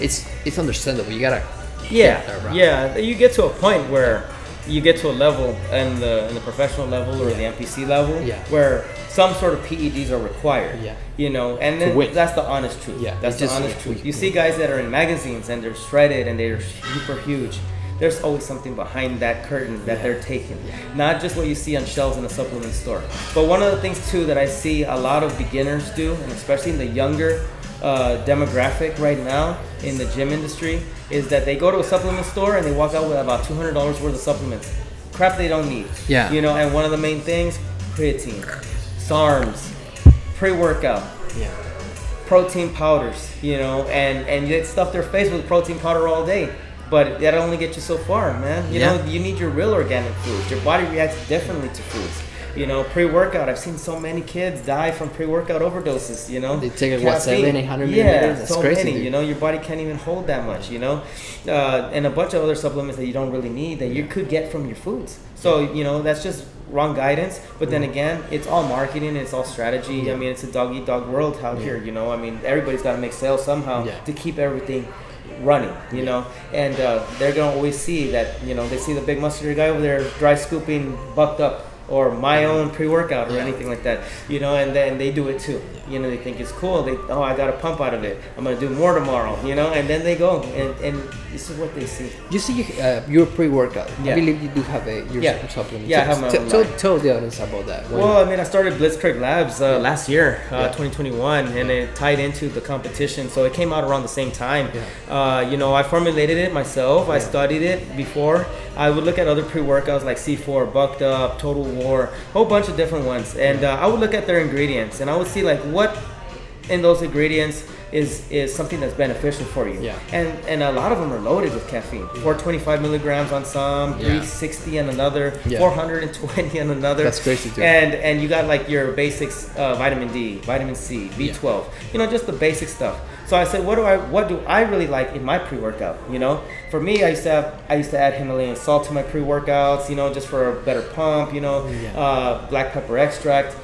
[0.00, 1.42] it's it's understandable you gotta
[1.90, 2.20] Yeah,
[2.52, 2.98] yeah.
[2.98, 4.28] You get to a point where
[4.66, 8.20] you get to a level in the in the professional level or the NPC level
[8.20, 8.36] Yeah.
[8.52, 10.80] where some sort of PEDs are required.
[10.82, 10.94] Yeah.
[11.16, 13.00] You know, and then that's the honest truth.
[13.00, 13.98] Yeah, That's the just honest truth.
[14.02, 17.58] we- You see guys that are in magazines and they're shredded and they're super huge.
[17.98, 20.02] There's always something behind that curtain that Yeah.
[20.04, 20.56] they're taking.
[20.94, 23.02] Not just what you see on shelves in a supplement store.
[23.34, 26.30] But one of the things too that I see a lot of beginners do, and
[26.32, 27.40] especially in the younger
[27.82, 30.80] uh, demographic right now in the gym industry,
[31.10, 33.54] is that they go to a supplement store and they walk out with about two
[33.54, 34.68] hundred dollars worth of supplements.
[35.12, 35.86] Crap they don't need.
[36.08, 36.30] Yeah.
[36.32, 37.56] You know, and one of the main things,
[37.94, 38.42] creatine,
[39.08, 39.72] SARMs,
[40.36, 41.02] pre-workout,
[41.38, 41.50] yeah
[42.26, 46.50] protein powders, you know, and and you stuff their face with protein powder all day.
[46.90, 48.70] But that'll only gets you so far, man.
[48.72, 48.96] You Yeah.
[48.96, 50.50] know, you need your real organic foods.
[50.50, 52.16] Your body reacts differently to foods.
[52.56, 53.48] You know, pre-workout.
[53.48, 56.28] I've seen so many kids die from pre-workout overdoses.
[56.28, 58.38] You know, They take, what, seven, 800 Yeah, milliliters?
[58.38, 58.92] That's so crazy, many.
[58.96, 59.04] dude.
[59.04, 60.68] You know, your body can't even hold that much.
[60.70, 61.02] You know,
[61.46, 64.28] uh, and a bunch of other supplements that you don't really need that you could
[64.28, 65.18] get from your foods.
[65.34, 67.40] So you know, that's just wrong guidance.
[67.58, 69.16] But then again, it's all marketing.
[69.16, 70.10] It's all strategy.
[70.12, 71.76] I mean, it's a dog eat dog world out here.
[71.76, 73.98] You know, I mean, everybody's got to make sales somehow Yeah.
[74.04, 74.86] to keep everything
[75.42, 75.74] running.
[75.92, 78.42] You know, and uh, they're gonna always see that.
[78.42, 81.64] You know, they see the big muscular guy over there dry scooping, bucked up.
[81.88, 83.42] Or my own pre-workout or Yeah.
[83.46, 85.60] anything like that, you know, and then they do it too.
[85.88, 86.82] You know, they think it's cool.
[86.82, 88.18] They oh, I got a pump out of it.
[88.36, 89.38] I'm gonna do more tomorrow.
[89.42, 90.96] You know, and then they go and, and
[91.32, 92.10] this is what they see.
[92.30, 93.88] You see, uh, your pre-workout.
[94.04, 94.12] Yeah.
[94.12, 95.48] I believe you do have a your Yeah.
[95.48, 95.86] supplement.
[95.88, 97.90] Yeah, I Tell- have my tell, own tell, the audience about that.
[97.90, 100.68] Well, I mean, I started Blitzkrieg Labs uh, last year, uh, Yeah.
[100.72, 103.30] 2021, and it tied into the competition.
[103.30, 104.68] So it came out around the same time.
[105.08, 107.08] Uh, you know, I formulated it myself.
[107.08, 108.44] I studied it before.
[108.78, 112.68] I would look at other pre-workouts like C4, Bucked Up, Total War, a whole bunch
[112.68, 115.42] of different ones, and uh, I would look at their ingredients, and I would see
[115.42, 115.98] like what
[116.70, 119.80] in those ingredients is is something that's beneficial for you.
[119.80, 119.98] Yeah.
[120.12, 122.06] And and a lot of them are loaded with caffeine.
[122.22, 124.20] 425 milligrams on some, Yeah.
[124.20, 125.58] 360 on another, Yeah.
[125.58, 127.02] 420 on another.
[127.02, 127.62] That's crazy, too.
[127.62, 131.64] And and you got like your basics, uh, vitamin D, vitamin C, B12.
[131.92, 132.96] You know, just the basic stuff.
[133.28, 135.98] So I said, what do I what do I really like in my pre-workout?
[136.10, 138.92] You know, for me, I used to have I used to add Himalayan salt to
[138.94, 139.90] my pre-workouts.
[139.90, 141.34] You know, just for a better pump.
[141.34, 141.92] You know, Yeah.
[142.04, 143.54] uh, black pepper extract.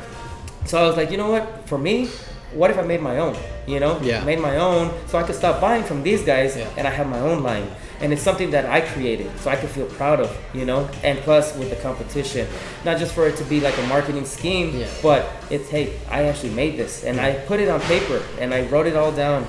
[0.67, 1.45] So I was like, you know what?
[1.67, 2.11] For me,
[2.53, 3.37] what if I made my own?
[3.67, 4.23] You know, Yeah.
[4.25, 6.69] made my own, so I could stop buying from these guys, Yeah.
[6.77, 7.67] and I have my own line.
[8.01, 10.36] And it's something that I created, so I can feel proud of.
[10.53, 12.47] You know, and plus with the competition,
[12.84, 14.86] not just for it to be like a marketing scheme, Yeah.
[15.03, 18.62] but it's hey, I actually made this, and I put it on paper, and I
[18.66, 19.47] wrote it all down.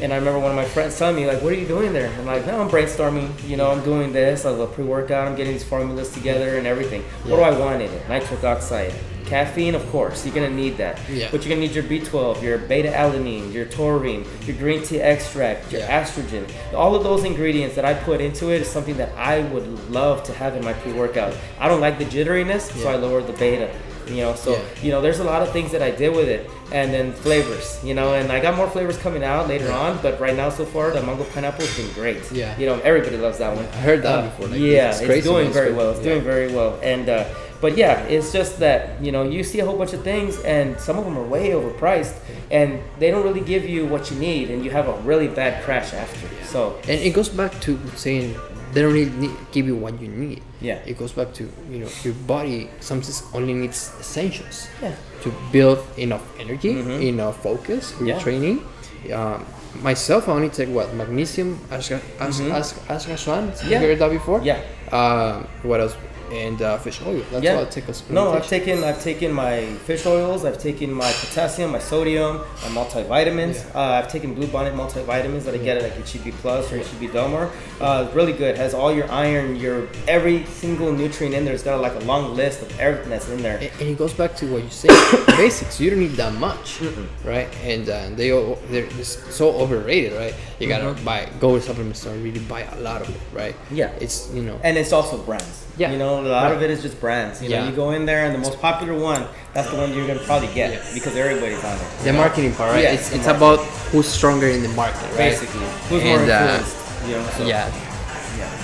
[0.00, 2.10] And I remember one of my friends telling me like, "What are you doing there?"
[2.18, 3.28] I'm like, "No, I'm brainstorming.
[3.48, 4.44] You know, I'm doing this.
[4.46, 5.26] I have a pre-workout.
[5.26, 7.02] I'm getting these formulas together and everything.
[7.24, 8.08] What do I want in it?
[8.08, 8.92] Nitric oxide."
[9.28, 10.98] Caffeine, of course, you're gonna need that.
[11.10, 11.28] Yeah.
[11.30, 15.70] But you're gonna need your B12, your beta alanine, your taurine, your green tea extract,
[15.70, 16.02] your Yeah.
[16.02, 16.44] estrogen.
[16.74, 20.22] All of those ingredients that I put into it is something that I would love
[20.24, 21.34] to have in my pre-workout.
[21.60, 23.68] I don't like the jitteriness, so I lowered the beta.
[24.08, 24.58] You know, so Yeah.
[24.82, 27.78] you know, there's a lot of things that I did with it, and then flavors.
[27.84, 30.64] You know, and I got more flavors coming out later on, but right now so
[30.64, 32.22] far the mango pineapple has been great.
[32.32, 32.54] Yeah.
[32.58, 33.66] You know, everybody loves that one.
[33.74, 35.90] I heard that Uh, before, like, yeah, it's it's, doing very well.
[35.90, 36.12] It's Yeah.
[36.12, 37.06] doing very well, and.
[37.10, 37.24] Uh,
[37.60, 40.78] but yeah, it's just that you know you see a whole bunch of things, and
[40.80, 42.14] some of them are way overpriced,
[42.50, 45.62] and they don't really give you what you need, and you have a really bad
[45.64, 46.26] crash after.
[46.44, 48.34] So And it goes back to saying
[48.72, 50.42] they don't really need, give you what you need.
[50.60, 50.78] Yeah.
[50.86, 54.94] It goes back to you know your body sometimes only needs essentials Yeah.
[55.22, 57.02] to build enough energy, Mhm.
[57.02, 58.22] enough focus for your Yeah.
[58.22, 58.58] training,
[59.14, 59.46] Um,
[59.80, 62.40] myself, I only take what magnesium, ashga, ash,
[62.90, 63.54] ash, ashwagandha.
[63.54, 63.70] Mm-hmm.
[63.70, 63.80] Yeah.
[63.80, 64.40] You heard that before?
[64.42, 64.58] Yeah.
[64.90, 65.94] Um, what else?
[66.32, 67.22] And uh, fish oil.
[67.30, 67.54] That's Yeah.
[67.54, 67.88] all I take.
[67.88, 70.44] A spoon No, I've taken I've taken my fish oils.
[70.44, 73.64] I've taken my potassium, my sodium, my multivitamins.
[73.64, 73.80] Yeah.
[73.80, 77.50] Uh, I've taken Bluebonnet multivitamins that I get at like HEB Plus or HEB Delmar.
[77.80, 78.56] Uh, really good.
[78.56, 81.54] Has all your iron, your every single nutrient in there.
[81.54, 83.58] It's got like a long list of everything that's in there.
[83.58, 84.88] And and it goes back to what you say,
[85.36, 85.80] basics.
[85.80, 86.80] You don't need that much,
[87.24, 87.48] right?
[87.62, 88.28] And uh, they
[88.70, 90.34] they're just so overrated, right?
[90.58, 93.54] You gotta buy go to supplement store, really buy a lot of it, right?
[93.54, 93.76] Mm-hmm.
[93.76, 93.90] Yeah.
[94.00, 95.64] it's you know And it's also brands.
[95.78, 95.92] Yeah.
[95.92, 97.40] You know, a lot of it is just brands.
[97.42, 97.66] You know, Yeah.
[97.68, 99.24] you go in there and the most popular one,
[99.54, 100.92] that's the one you're gonna probably get Yes.
[100.92, 102.04] because everybody's on it.
[102.04, 102.82] the marketing part, right?
[102.82, 103.36] Yeah, it's it's marketing.
[103.36, 103.58] about
[103.92, 105.30] who's stronger in the market, right?
[105.30, 106.76] Basically, who's more And, uh, influenced?
[107.06, 107.70] you know, so, Yeah,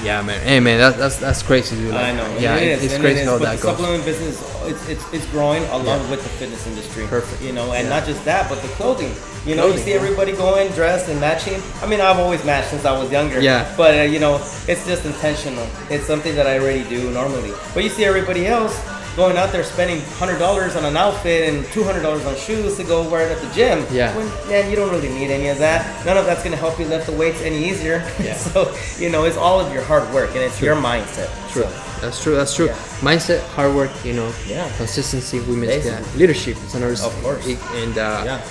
[0.05, 0.23] yeah.
[0.23, 0.41] man.
[0.41, 1.95] Hey, man, that, that's that's crazy, dude.
[1.95, 2.27] I know.
[2.39, 3.77] Yeah, it is, it's crazy it is, how that the goes.
[3.77, 6.11] supplement business, it's, it's, it's growing along Yeah.
[6.11, 7.07] with the fitness industry.
[7.07, 7.43] Perfect.
[7.43, 7.99] You know, and Yeah.
[7.99, 9.13] not just that, but the clothing.
[9.45, 9.97] You know, you Clothing, see yeah.
[9.97, 11.61] everybody going dressed and matching.
[11.83, 13.41] I mean, I've always matched since I was younger.
[13.41, 13.71] Yeah.
[13.77, 14.37] But uh, you know,
[14.67, 15.67] it's just intentional.
[15.91, 17.53] It's something that I already do normally.
[17.75, 18.75] But you see everybody else
[19.17, 22.77] going out there spending hundred dollars on an outfit and two hundred dollars on shoes
[22.77, 23.87] to go wear it at the gym.
[23.93, 24.15] Yeah.
[24.17, 26.05] When, man, you don't really need any of that.
[26.05, 27.99] None of that's gonna help you lift the weights any easier.
[28.21, 28.35] Yeah.
[28.49, 31.29] so you know, it's all of your hard work and it's your mindset.
[31.53, 31.63] True.
[31.63, 32.35] So, That's true.
[32.35, 32.67] That's true.
[32.67, 32.75] Yeah.
[33.01, 33.91] Mindset, hard work.
[34.05, 34.33] You know.
[34.47, 34.71] Yeah.
[34.77, 35.41] Consistency.
[35.41, 36.17] We mentioned that.
[36.17, 36.93] Leadership is another.
[36.95, 37.47] Of course.
[37.47, 38.45] And uh, Yeah.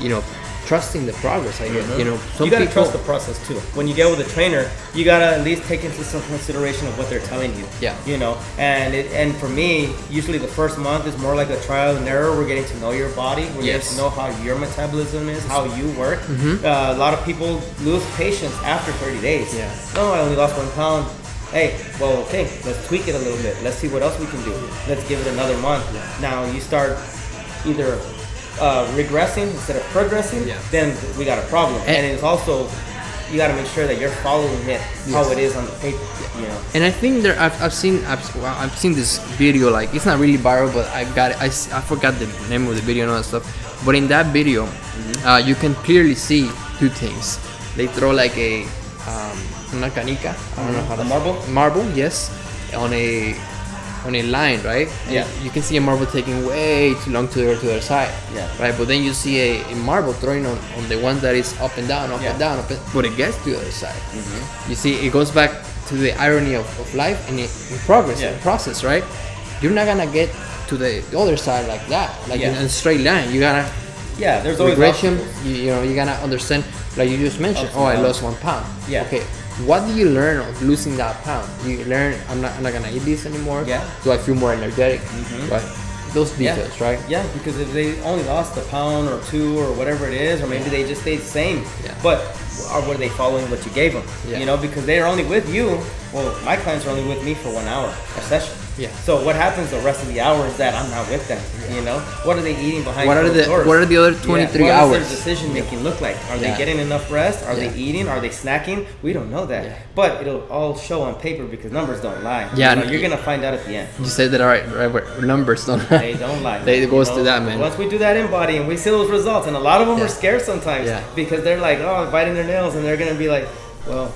[0.00, 0.22] you know,
[0.68, 1.60] trusting the progress.
[1.60, 1.98] I guess.
[1.98, 2.82] You know, some you gotta people.
[2.84, 3.58] trust the process too.
[3.76, 6.96] When you get with a trainer, you gotta at least take into some consideration of
[6.98, 7.64] what they're telling you.
[7.80, 7.96] Yeah.
[8.06, 11.58] You know, and it, and for me, usually the first month is more like a
[11.62, 12.30] trial and error.
[12.36, 13.44] We're getting to know your body.
[13.56, 13.84] We're Yes.
[13.88, 16.20] getting to know how your metabolism is, how you work.
[16.20, 16.64] Mm-hmm.
[16.64, 19.48] Uh, a lot of people lose patience after 30 days.
[19.56, 19.72] Yeah.
[19.94, 21.06] No, I only lost one pound.
[21.50, 23.56] Hey, well, okay, let's tweak it a little bit.
[23.62, 24.52] Let's see what else we can do.
[24.86, 25.82] Let's give it another month.
[26.20, 26.98] Now you start
[27.64, 27.96] either
[28.60, 30.58] uh, regressing instead of progressing, Yeah.
[30.70, 31.80] then we got a problem.
[31.86, 32.68] And- And, it's also
[33.30, 34.80] you got to make sure that you're following it
[35.12, 36.00] how it is on the paper.
[36.40, 36.58] You know.
[36.74, 39.70] And I think there, I've, I've seen, I've, well, I've seen this video.
[39.70, 41.46] Like it's not really viral, but I got, it, I,
[41.76, 43.44] I forgot the name of the video and all that stuff.
[43.84, 45.28] But in that video, Mm-hmm.
[45.28, 46.50] uh, you can clearly see
[46.80, 47.38] two things.
[47.76, 48.64] They throw like a,
[49.06, 49.38] um,
[49.74, 50.34] una canica.
[50.56, 51.34] I don't know how A to marble?
[51.52, 52.32] Marble, yes,
[52.74, 53.36] on a,
[54.06, 54.88] on a line, right?
[55.06, 55.26] And Yeah.
[55.42, 58.10] You can see a marble taking way too long to the to the other side.
[58.34, 58.46] Yeah.
[58.60, 61.58] Right, but then you see a, a marble throwing on, on the one that is
[61.60, 62.30] up and down, up Yeah.
[62.30, 64.00] and down, up and, but it gets to the other side.
[64.14, 64.70] Mm-hmm.
[64.70, 65.50] You see, it goes back
[65.88, 68.32] to the irony of, of life and it, in progress, Yeah.
[68.32, 69.04] in process, right?
[69.60, 70.30] You're not gonna get
[70.68, 73.32] to the, the other side like that, like in a straight line.
[73.32, 73.64] You gotta
[74.18, 75.18] Yeah, there's always regression.
[75.44, 76.64] You, you know, you gotta understand,
[76.96, 77.68] like you just mentioned.
[77.68, 78.66] Ups Oh, I lost one pound.
[78.88, 79.02] Yeah.
[79.06, 79.22] Okay.
[79.66, 81.48] What do you learn of losing that pound?
[81.66, 83.64] You learn I'm not I'm not gonna eat this anymore.
[83.66, 83.82] Yeah.
[84.04, 85.00] Do I feel more energetic?
[85.00, 85.50] Mhm.
[85.50, 85.66] Right.
[86.14, 86.54] Those Yeah.
[86.54, 86.98] details, right?
[87.08, 90.46] Yeah, because if they only lost a pound or two or whatever it is, or
[90.46, 91.92] maybe they just stayed the same, Yeah.
[92.02, 92.22] but
[92.70, 94.04] are were they following what you gave them?
[94.28, 94.38] Yeah.
[94.38, 95.80] You know, because they're only with you.
[96.12, 98.54] Well, my clients are only with me for one hour a session.
[98.78, 98.90] Yeah.
[99.02, 101.42] So what happens the rest of the hours that I'm not with them?
[101.74, 103.08] You know, what are they eating behind?
[103.08, 103.66] What are the doors?
[103.66, 104.98] What are the other Yeah, 23 what hours?
[104.98, 106.16] does their decision making look like?
[106.30, 106.52] Are Yeah.
[106.52, 107.44] they getting enough rest?
[107.44, 107.68] Are Yeah.
[107.68, 108.08] they eating?
[108.08, 108.86] Are they snacking?
[109.02, 109.72] We don't know that, Yeah.
[109.96, 112.46] but it'll all show on paper because numbers don't lie.
[112.54, 113.88] Yeah, You know, you're gonna find out at the end.
[113.98, 115.20] You said that right, right?
[115.22, 115.82] Numbers don't.
[115.90, 115.98] Lie.
[115.98, 116.58] They don't lie.
[116.64, 117.16] They you goes know?
[117.16, 117.58] to that, man.
[117.58, 119.98] Once we do that InBody and we see those results, and a lot of them
[119.98, 120.04] Yeah.
[120.04, 121.00] are scared sometimes Yeah.
[121.16, 123.46] because they're like, oh, biting their nails, and they're gonna be like,
[123.88, 124.12] well,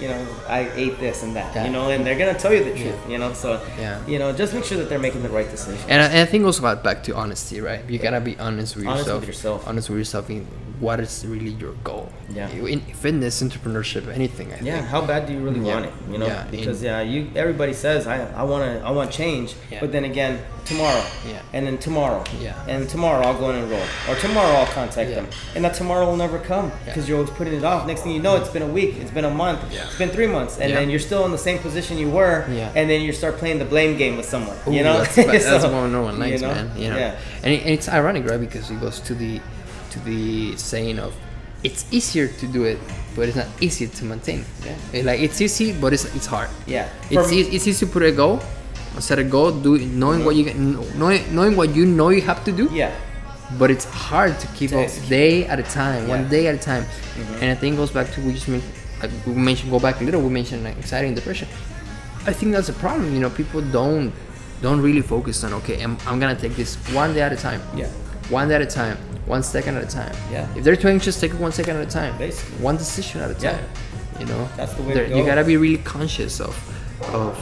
[0.00, 1.64] you know, I ate this and that, Yeah.
[1.66, 3.32] you know, and they're gonna tell you the truth, you know.
[3.32, 3.98] So, Yeah.
[4.06, 5.78] you know, just make sure that they're making the right decision.
[5.88, 7.80] And I, and I think also about back to honesty, right?
[7.88, 9.20] You gotta be honest with Honest yourself.
[9.20, 9.68] with yourself.
[9.68, 10.46] Honest with yourself in
[10.78, 12.12] what is really your goal.
[12.28, 12.50] Yeah.
[12.50, 14.52] In fitness, entrepreneurship, anything.
[14.52, 14.88] I Yeah, think.
[14.88, 15.72] how bad do you really Yeah.
[15.74, 15.92] want it?
[16.12, 19.54] You know, Yeah, because yeah, you everybody says I I want to I want change,
[19.70, 19.78] Yeah.
[19.80, 21.38] but then again tomorrow, Yeah.
[21.54, 22.52] and then tomorrow, Yeah.
[22.68, 25.16] and tomorrow I'll go and enroll, or tomorrow I'll contact Yeah.
[25.16, 27.86] them, and that tomorrow will never come because you're always putting it off.
[27.86, 29.85] Next thing you know, it's been a week, it's been a month, Yeah.
[29.86, 30.76] It's been three months, and Yeah.
[30.78, 32.70] then you're still in the same position you were, Yeah.
[32.78, 34.56] and then you start playing the blame game with someone.
[34.66, 36.54] Ooh, you know, that's, that's So, what no one likes, you know?
[36.54, 36.70] man.
[36.76, 37.14] You know, Yeah.
[37.44, 38.40] and, it, and it's ironic, right?
[38.40, 39.40] Because it goes to the
[39.92, 41.12] to the saying of
[41.64, 42.78] it's easier to do it,
[43.16, 44.44] but it's not easy to maintain.
[44.64, 45.02] Yeah.
[45.08, 46.48] Like it's easy, but it's it's hard.
[46.66, 46.88] Yeah.
[47.10, 48.40] It's it's easy to put a goal,
[48.98, 52.22] set a goal, do it, knowing what you can, knowing knowing what you know you
[52.22, 52.68] have to do.
[52.72, 52.90] Yeah.
[53.58, 56.16] But it's hard to keep To up day at a time, one Yeah.
[56.26, 56.30] Mm-hmm.
[56.36, 56.84] day at a time.
[57.40, 58.72] And I think it goes back to we just mentioned,
[59.02, 60.20] like we mentioned, go back a little.
[60.22, 61.48] We mentioned like anxiety and depression.
[62.26, 63.12] I think that's a problem.
[63.14, 64.12] You know, people don't
[64.62, 67.60] don't really focus on okay, I'm, I'm gonna take this one day at a time.
[67.76, 67.88] Yeah.
[68.30, 70.14] One day at a time, one second at a time.
[70.32, 70.48] Yeah.
[70.56, 72.16] If they're too anxious, take it one second at a time.
[72.18, 72.64] Basically.
[72.64, 74.20] One decision at a time Yeah.
[74.20, 74.48] You know.
[74.56, 76.54] That's the way to You gotta be really conscious of
[77.14, 77.36] of.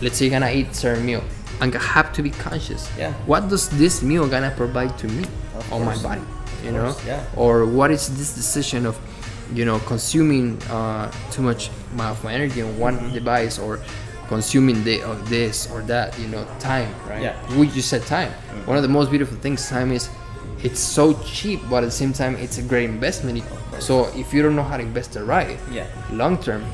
[0.00, 1.22] Let's say you're gonna eat certain meal.
[1.60, 2.90] i'm gonna have to be conscious.
[2.98, 3.12] Yeah.
[3.26, 5.24] What does this meal gonna provide to me
[5.56, 6.22] Of on my body?
[6.64, 7.22] you know yeah.
[7.36, 8.96] or what is this decision of
[9.52, 13.12] you know consuming uh, too much my, of my energy on one Mm-hmm.
[13.14, 13.80] device or
[14.28, 17.32] consuming the, of this or that you know time right Yeah.
[17.34, 17.58] Mm-hmm.
[17.60, 18.32] we just said time
[18.64, 20.08] one of the most beautiful things time is
[20.62, 23.44] it's so cheap but at the same time it's a great investment
[23.80, 25.86] so if you don't know how to invest it right Yeah.
[26.10, 26.64] long term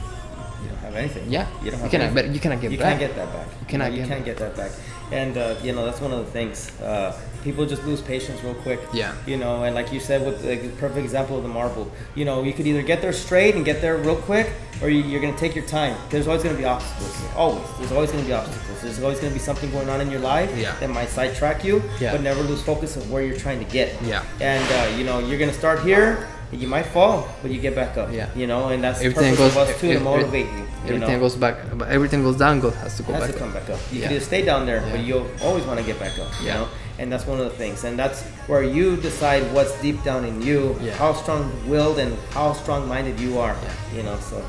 [0.93, 1.30] have anything.
[1.30, 2.26] yeah You don't have cannot anything.
[2.26, 3.47] but you cannot get you back can't get that back.
[3.61, 4.72] You cannot know, you get can't get that back.
[5.12, 6.70] And uh, you know that's one of the things.
[6.80, 8.78] Uh, people just lose patience real quick.
[8.93, 9.12] Yeah.
[9.26, 12.45] You know, and like you said, with the perfect example of the marble, you know,
[12.45, 15.36] you could either get there straight and get there real quick, or you, you're gonna
[15.36, 15.97] take your time.
[16.11, 17.16] There's always gonna be obstacles.
[17.34, 17.66] Always.
[17.78, 18.82] There's always gonna be obstacles.
[18.82, 20.76] There's always gonna be something going on in your life Yeah.
[20.78, 22.12] that might sidetrack you, Yeah.
[22.12, 24.01] but never lose focus of where you're trying to get.
[24.05, 24.22] Yeah.
[24.41, 26.28] And uh, you know, you're gonna start here.
[26.53, 28.11] You might fall, but you get back up.
[28.12, 28.28] Yeah.
[28.34, 30.59] You know, and that's everything the goes of us too to motivate you.
[30.59, 31.20] you everything know?
[31.20, 33.55] goes back but everything goes down goes has to go has back to come up.
[33.55, 33.78] back up.
[33.92, 34.07] You Yeah.
[34.09, 36.28] can either stay down there, but you'll always want to get back up.
[36.40, 36.55] You Yeah.
[36.55, 40.24] know, and that's one of the things, and that's where you decide what's deep down
[40.24, 40.94] in you, Yeah.
[40.94, 43.55] how strong-willed and how strong-minded you are.
[43.62, 43.96] Yeah.
[43.98, 44.42] You know, so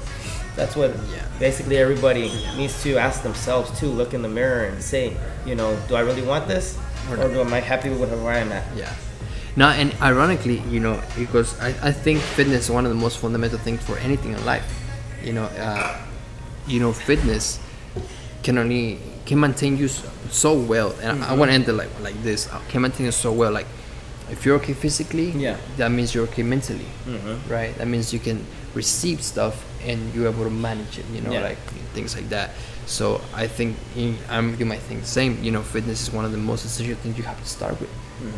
[0.56, 1.22] that's what Yeah.
[1.40, 3.88] basically everybody needs to ask themselves too.
[3.88, 5.14] Look in the mirror and say,
[5.46, 6.76] you know, do I really want this,
[7.12, 8.64] Or or, am I happy with where I'm at?
[8.76, 8.90] Yeah.
[9.56, 13.18] Now, and ironically, you know, because I, I think fitness is one of the most
[13.18, 14.64] fundamental things for anything in life.
[15.24, 15.98] You know, uh,
[16.68, 17.60] you know, fitness
[18.44, 21.74] can only can maintain you so, so well, and I, I want to end it
[21.74, 22.48] like like this.
[22.52, 23.68] uh, Can maintain you so well, like
[24.32, 25.58] if you're okay physically, Yeah.
[25.78, 27.50] that means you're okay mentally, Mhm.
[27.50, 27.78] right?
[27.78, 31.06] That means you can receive stuff and you're able to manage it.
[31.14, 31.44] You know, Yeah.
[31.44, 31.60] like
[31.94, 32.52] things like that.
[32.88, 35.44] So I think in, I'm you might think the same.
[35.44, 37.90] You know, fitness is one of the most essential things you have to start with.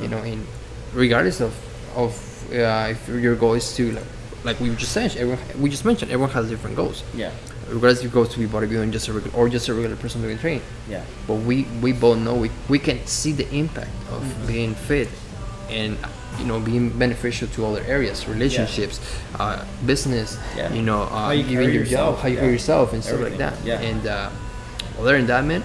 [0.02, 0.48] You know, and
[0.94, 1.54] regardless of
[1.96, 2.12] of
[2.52, 4.06] uh, if your goal is to like,
[4.44, 7.04] like we just said, everyone we just mentioned, everyone has different goals.
[7.16, 7.32] Yeah.
[7.68, 9.96] Regardless if your goal is to be bodybuilding, just a regular, or just a regular
[9.96, 10.62] person doing training.
[10.90, 11.04] Yeah.
[11.28, 14.48] But we we both know we, we can see the impact of Mm-hmm.
[14.48, 15.08] being fit
[15.70, 15.98] and
[16.40, 19.00] you know being beneficial to other areas, relationships,
[19.40, 20.38] uh, business.
[20.58, 20.74] Yeah.
[20.74, 22.50] You know, uh, How you giving your yourself, job, how you yeah.
[22.52, 23.54] yourself, and stuff like that.
[23.64, 23.80] yeah.
[23.80, 24.30] And uh,
[25.00, 25.64] other than that, man,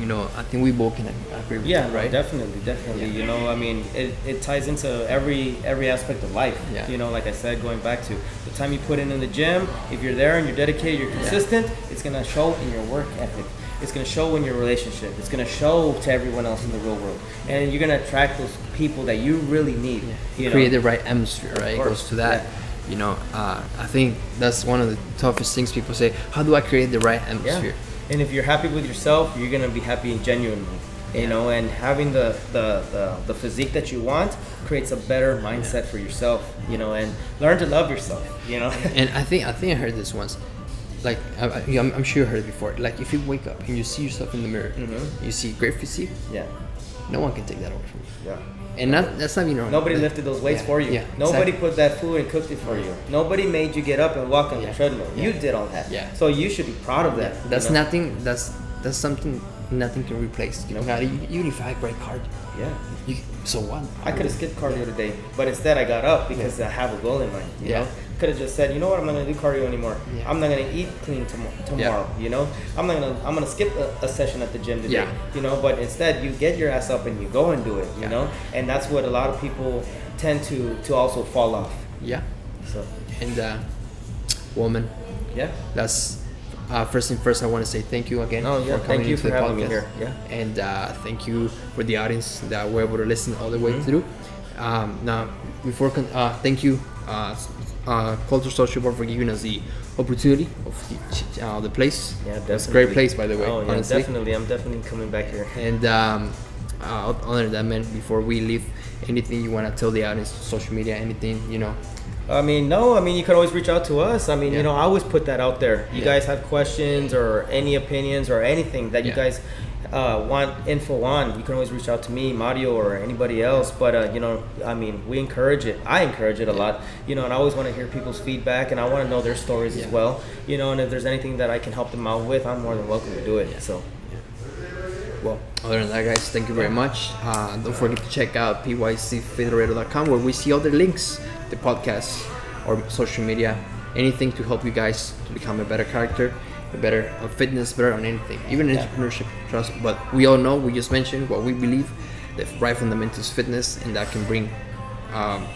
[0.00, 2.10] you know, I think we both can agree with Yeah, that, no, right?
[2.10, 3.06] definitely, definitely.
[3.06, 3.18] Yeah.
[3.18, 6.58] You know, I mean, it, it ties into every every aspect of life.
[6.72, 6.88] Yeah.
[6.90, 8.14] You know, like I said, going back to
[8.46, 11.10] the time you put in in the gym, if you're there and you're dedicated, you're
[11.20, 13.44] consistent, it's gonna show in your work ethic.
[13.82, 15.10] It's gonna show in your relationship.
[15.18, 18.54] It's gonna show to everyone else in the real world, and you're gonna attract those
[18.74, 20.02] people that you really need.
[20.38, 20.52] You know?
[20.52, 21.74] create the right atmosphere, right?
[21.78, 22.44] It goes to that.
[22.44, 22.50] yeah.
[22.90, 26.10] You know, uh, I think that's one of the toughest things people say.
[26.32, 27.72] How do I create the right Yeah.
[28.10, 30.66] And if you're happy with yourself, you're gonna be happy and genuinely.
[31.14, 31.28] You Yeah.
[31.28, 34.36] know, and having the, the, the, the physique that you want
[34.66, 38.70] creates a better mindset for yourself, you know, and learn to love yourself, you know.
[38.94, 40.36] And I think I think I heard this once.
[41.02, 42.74] Like I, yeah, I'm sure you heard it before.
[42.78, 45.24] Like if you wake up and you see yourself in the mirror, Mhm.
[45.24, 46.10] you see great physique.
[46.32, 46.46] yeah.
[47.10, 48.30] No one can take that away from you.
[48.30, 48.38] Yeah.
[48.78, 49.70] And not, that's not even wrong.
[49.70, 50.92] Nobody lifted those weights yeah, for you.
[50.92, 51.68] Yeah, Nobody exactly.
[51.68, 52.94] put that food and cooked it for you.
[53.10, 54.70] Nobody made you get up and walk on Yeah.
[54.70, 55.10] the treadmill.
[55.16, 55.90] You did all that.
[55.90, 56.12] Yeah.
[56.14, 57.34] So you should be proud of that.
[57.44, 57.82] you That's know?
[57.82, 58.22] nothing.
[58.24, 58.52] That's
[58.82, 59.40] that's something
[59.70, 60.66] nothing can replace.
[60.68, 62.22] You know, even if I great cardio,
[62.58, 62.72] Yeah.
[63.06, 63.82] you, so what?
[64.04, 66.96] I could have skipped cardio today, but instead I got up because I have a
[67.02, 67.46] goal in mind.
[67.62, 67.80] You Yeah.
[67.80, 67.88] know,
[68.20, 69.96] could have just said, you know what, I'm not gonna do cardio anymore.
[70.14, 70.30] Yeah.
[70.30, 72.06] I'm not gonna eat clean tomo- tomorrow.
[72.20, 72.46] You know,
[72.76, 74.94] I'm not gonna I'm gonna skip a, a session at the gym today.
[75.02, 75.10] Yeah.
[75.34, 77.88] You know, but instead you get your ass up and you go and do it.
[77.96, 78.08] You Yeah.
[78.14, 79.82] know, and that's what a lot of people
[80.18, 81.72] tend to to also fall off.
[82.02, 82.22] Yeah.
[82.66, 82.84] So
[83.20, 83.56] And uh,
[84.54, 84.88] woman,
[85.34, 85.50] yeah.
[85.74, 86.22] that's
[86.70, 87.42] uh, first thing first.
[87.42, 88.76] I want to say thank you again Oh, yeah.
[88.76, 89.84] for coming Thank you for the having me here.
[89.98, 90.12] Yeah.
[90.40, 93.72] And uh, thank you for the audience that were able to listen all the way
[93.72, 93.86] Mm-hmm.
[93.88, 94.04] through.
[94.58, 95.28] Um, now,
[95.64, 96.78] before con- uh, thank you,
[97.86, 99.60] uh, Culture Social Board for giving us the
[99.98, 100.74] opportunity of
[101.34, 102.16] the, uh, the place.
[102.26, 103.46] Yeah, It's a great place, by the way.
[103.46, 103.98] Oh yeah, honestly.
[103.98, 104.32] definitely.
[104.34, 105.46] I'm definitely coming back here.
[105.56, 106.32] And um,
[106.82, 108.64] uh, other than that, man, before we leave,
[109.08, 111.74] anything you want to tell the audience, social media, anything, you know?
[112.28, 112.96] I mean, no.
[112.96, 114.28] I mean, you can always reach out to us.
[114.28, 114.58] I mean, Yeah.
[114.58, 115.88] you know, I always put that out there.
[115.92, 116.04] You Yeah.
[116.04, 119.40] guys have questions or any opinions or anything that you guys
[119.92, 123.70] uh, want info on, you can always reach out to me, Mario, or anybody else.
[123.70, 125.78] But uh, you know, I mean, we encourage it.
[125.86, 126.80] I encourage it a lot.
[127.06, 129.20] You know, and I always want to hear people's feedback, and I want to know
[129.22, 129.84] their stories Yeah.
[129.86, 130.22] as well.
[130.46, 132.74] You know, and if there's anything that I can help them out with, I'm more
[132.76, 133.48] than welcome to do it.
[133.50, 133.58] Yeah.
[133.58, 133.82] So,
[135.22, 137.10] Well, other than that, guys, thank you very much.
[137.22, 141.20] Uh, don't forget to check out pycfederator.com where we see all the links,
[141.50, 142.24] the podcasts,
[142.66, 143.56] or social media,
[143.94, 146.32] anything to help you guys to become a better character,
[146.78, 148.86] better on fitness, better on anything, even Yeah.
[148.86, 149.26] entrepreneurship.
[149.48, 149.72] Trust.
[149.82, 151.90] But we all know, we just mentioned what we believe,
[152.36, 154.48] the right fundamentals fitness, and that can bring
[155.12, 155.46] um,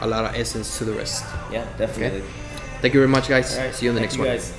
[0.00, 1.24] a lot of essence to the rest.
[1.50, 2.22] yeah, definitely.
[2.80, 3.56] Thank you very much, guys.
[3.56, 3.74] Right.
[3.74, 4.30] See you on the Thank next you one.
[4.36, 4.52] guys.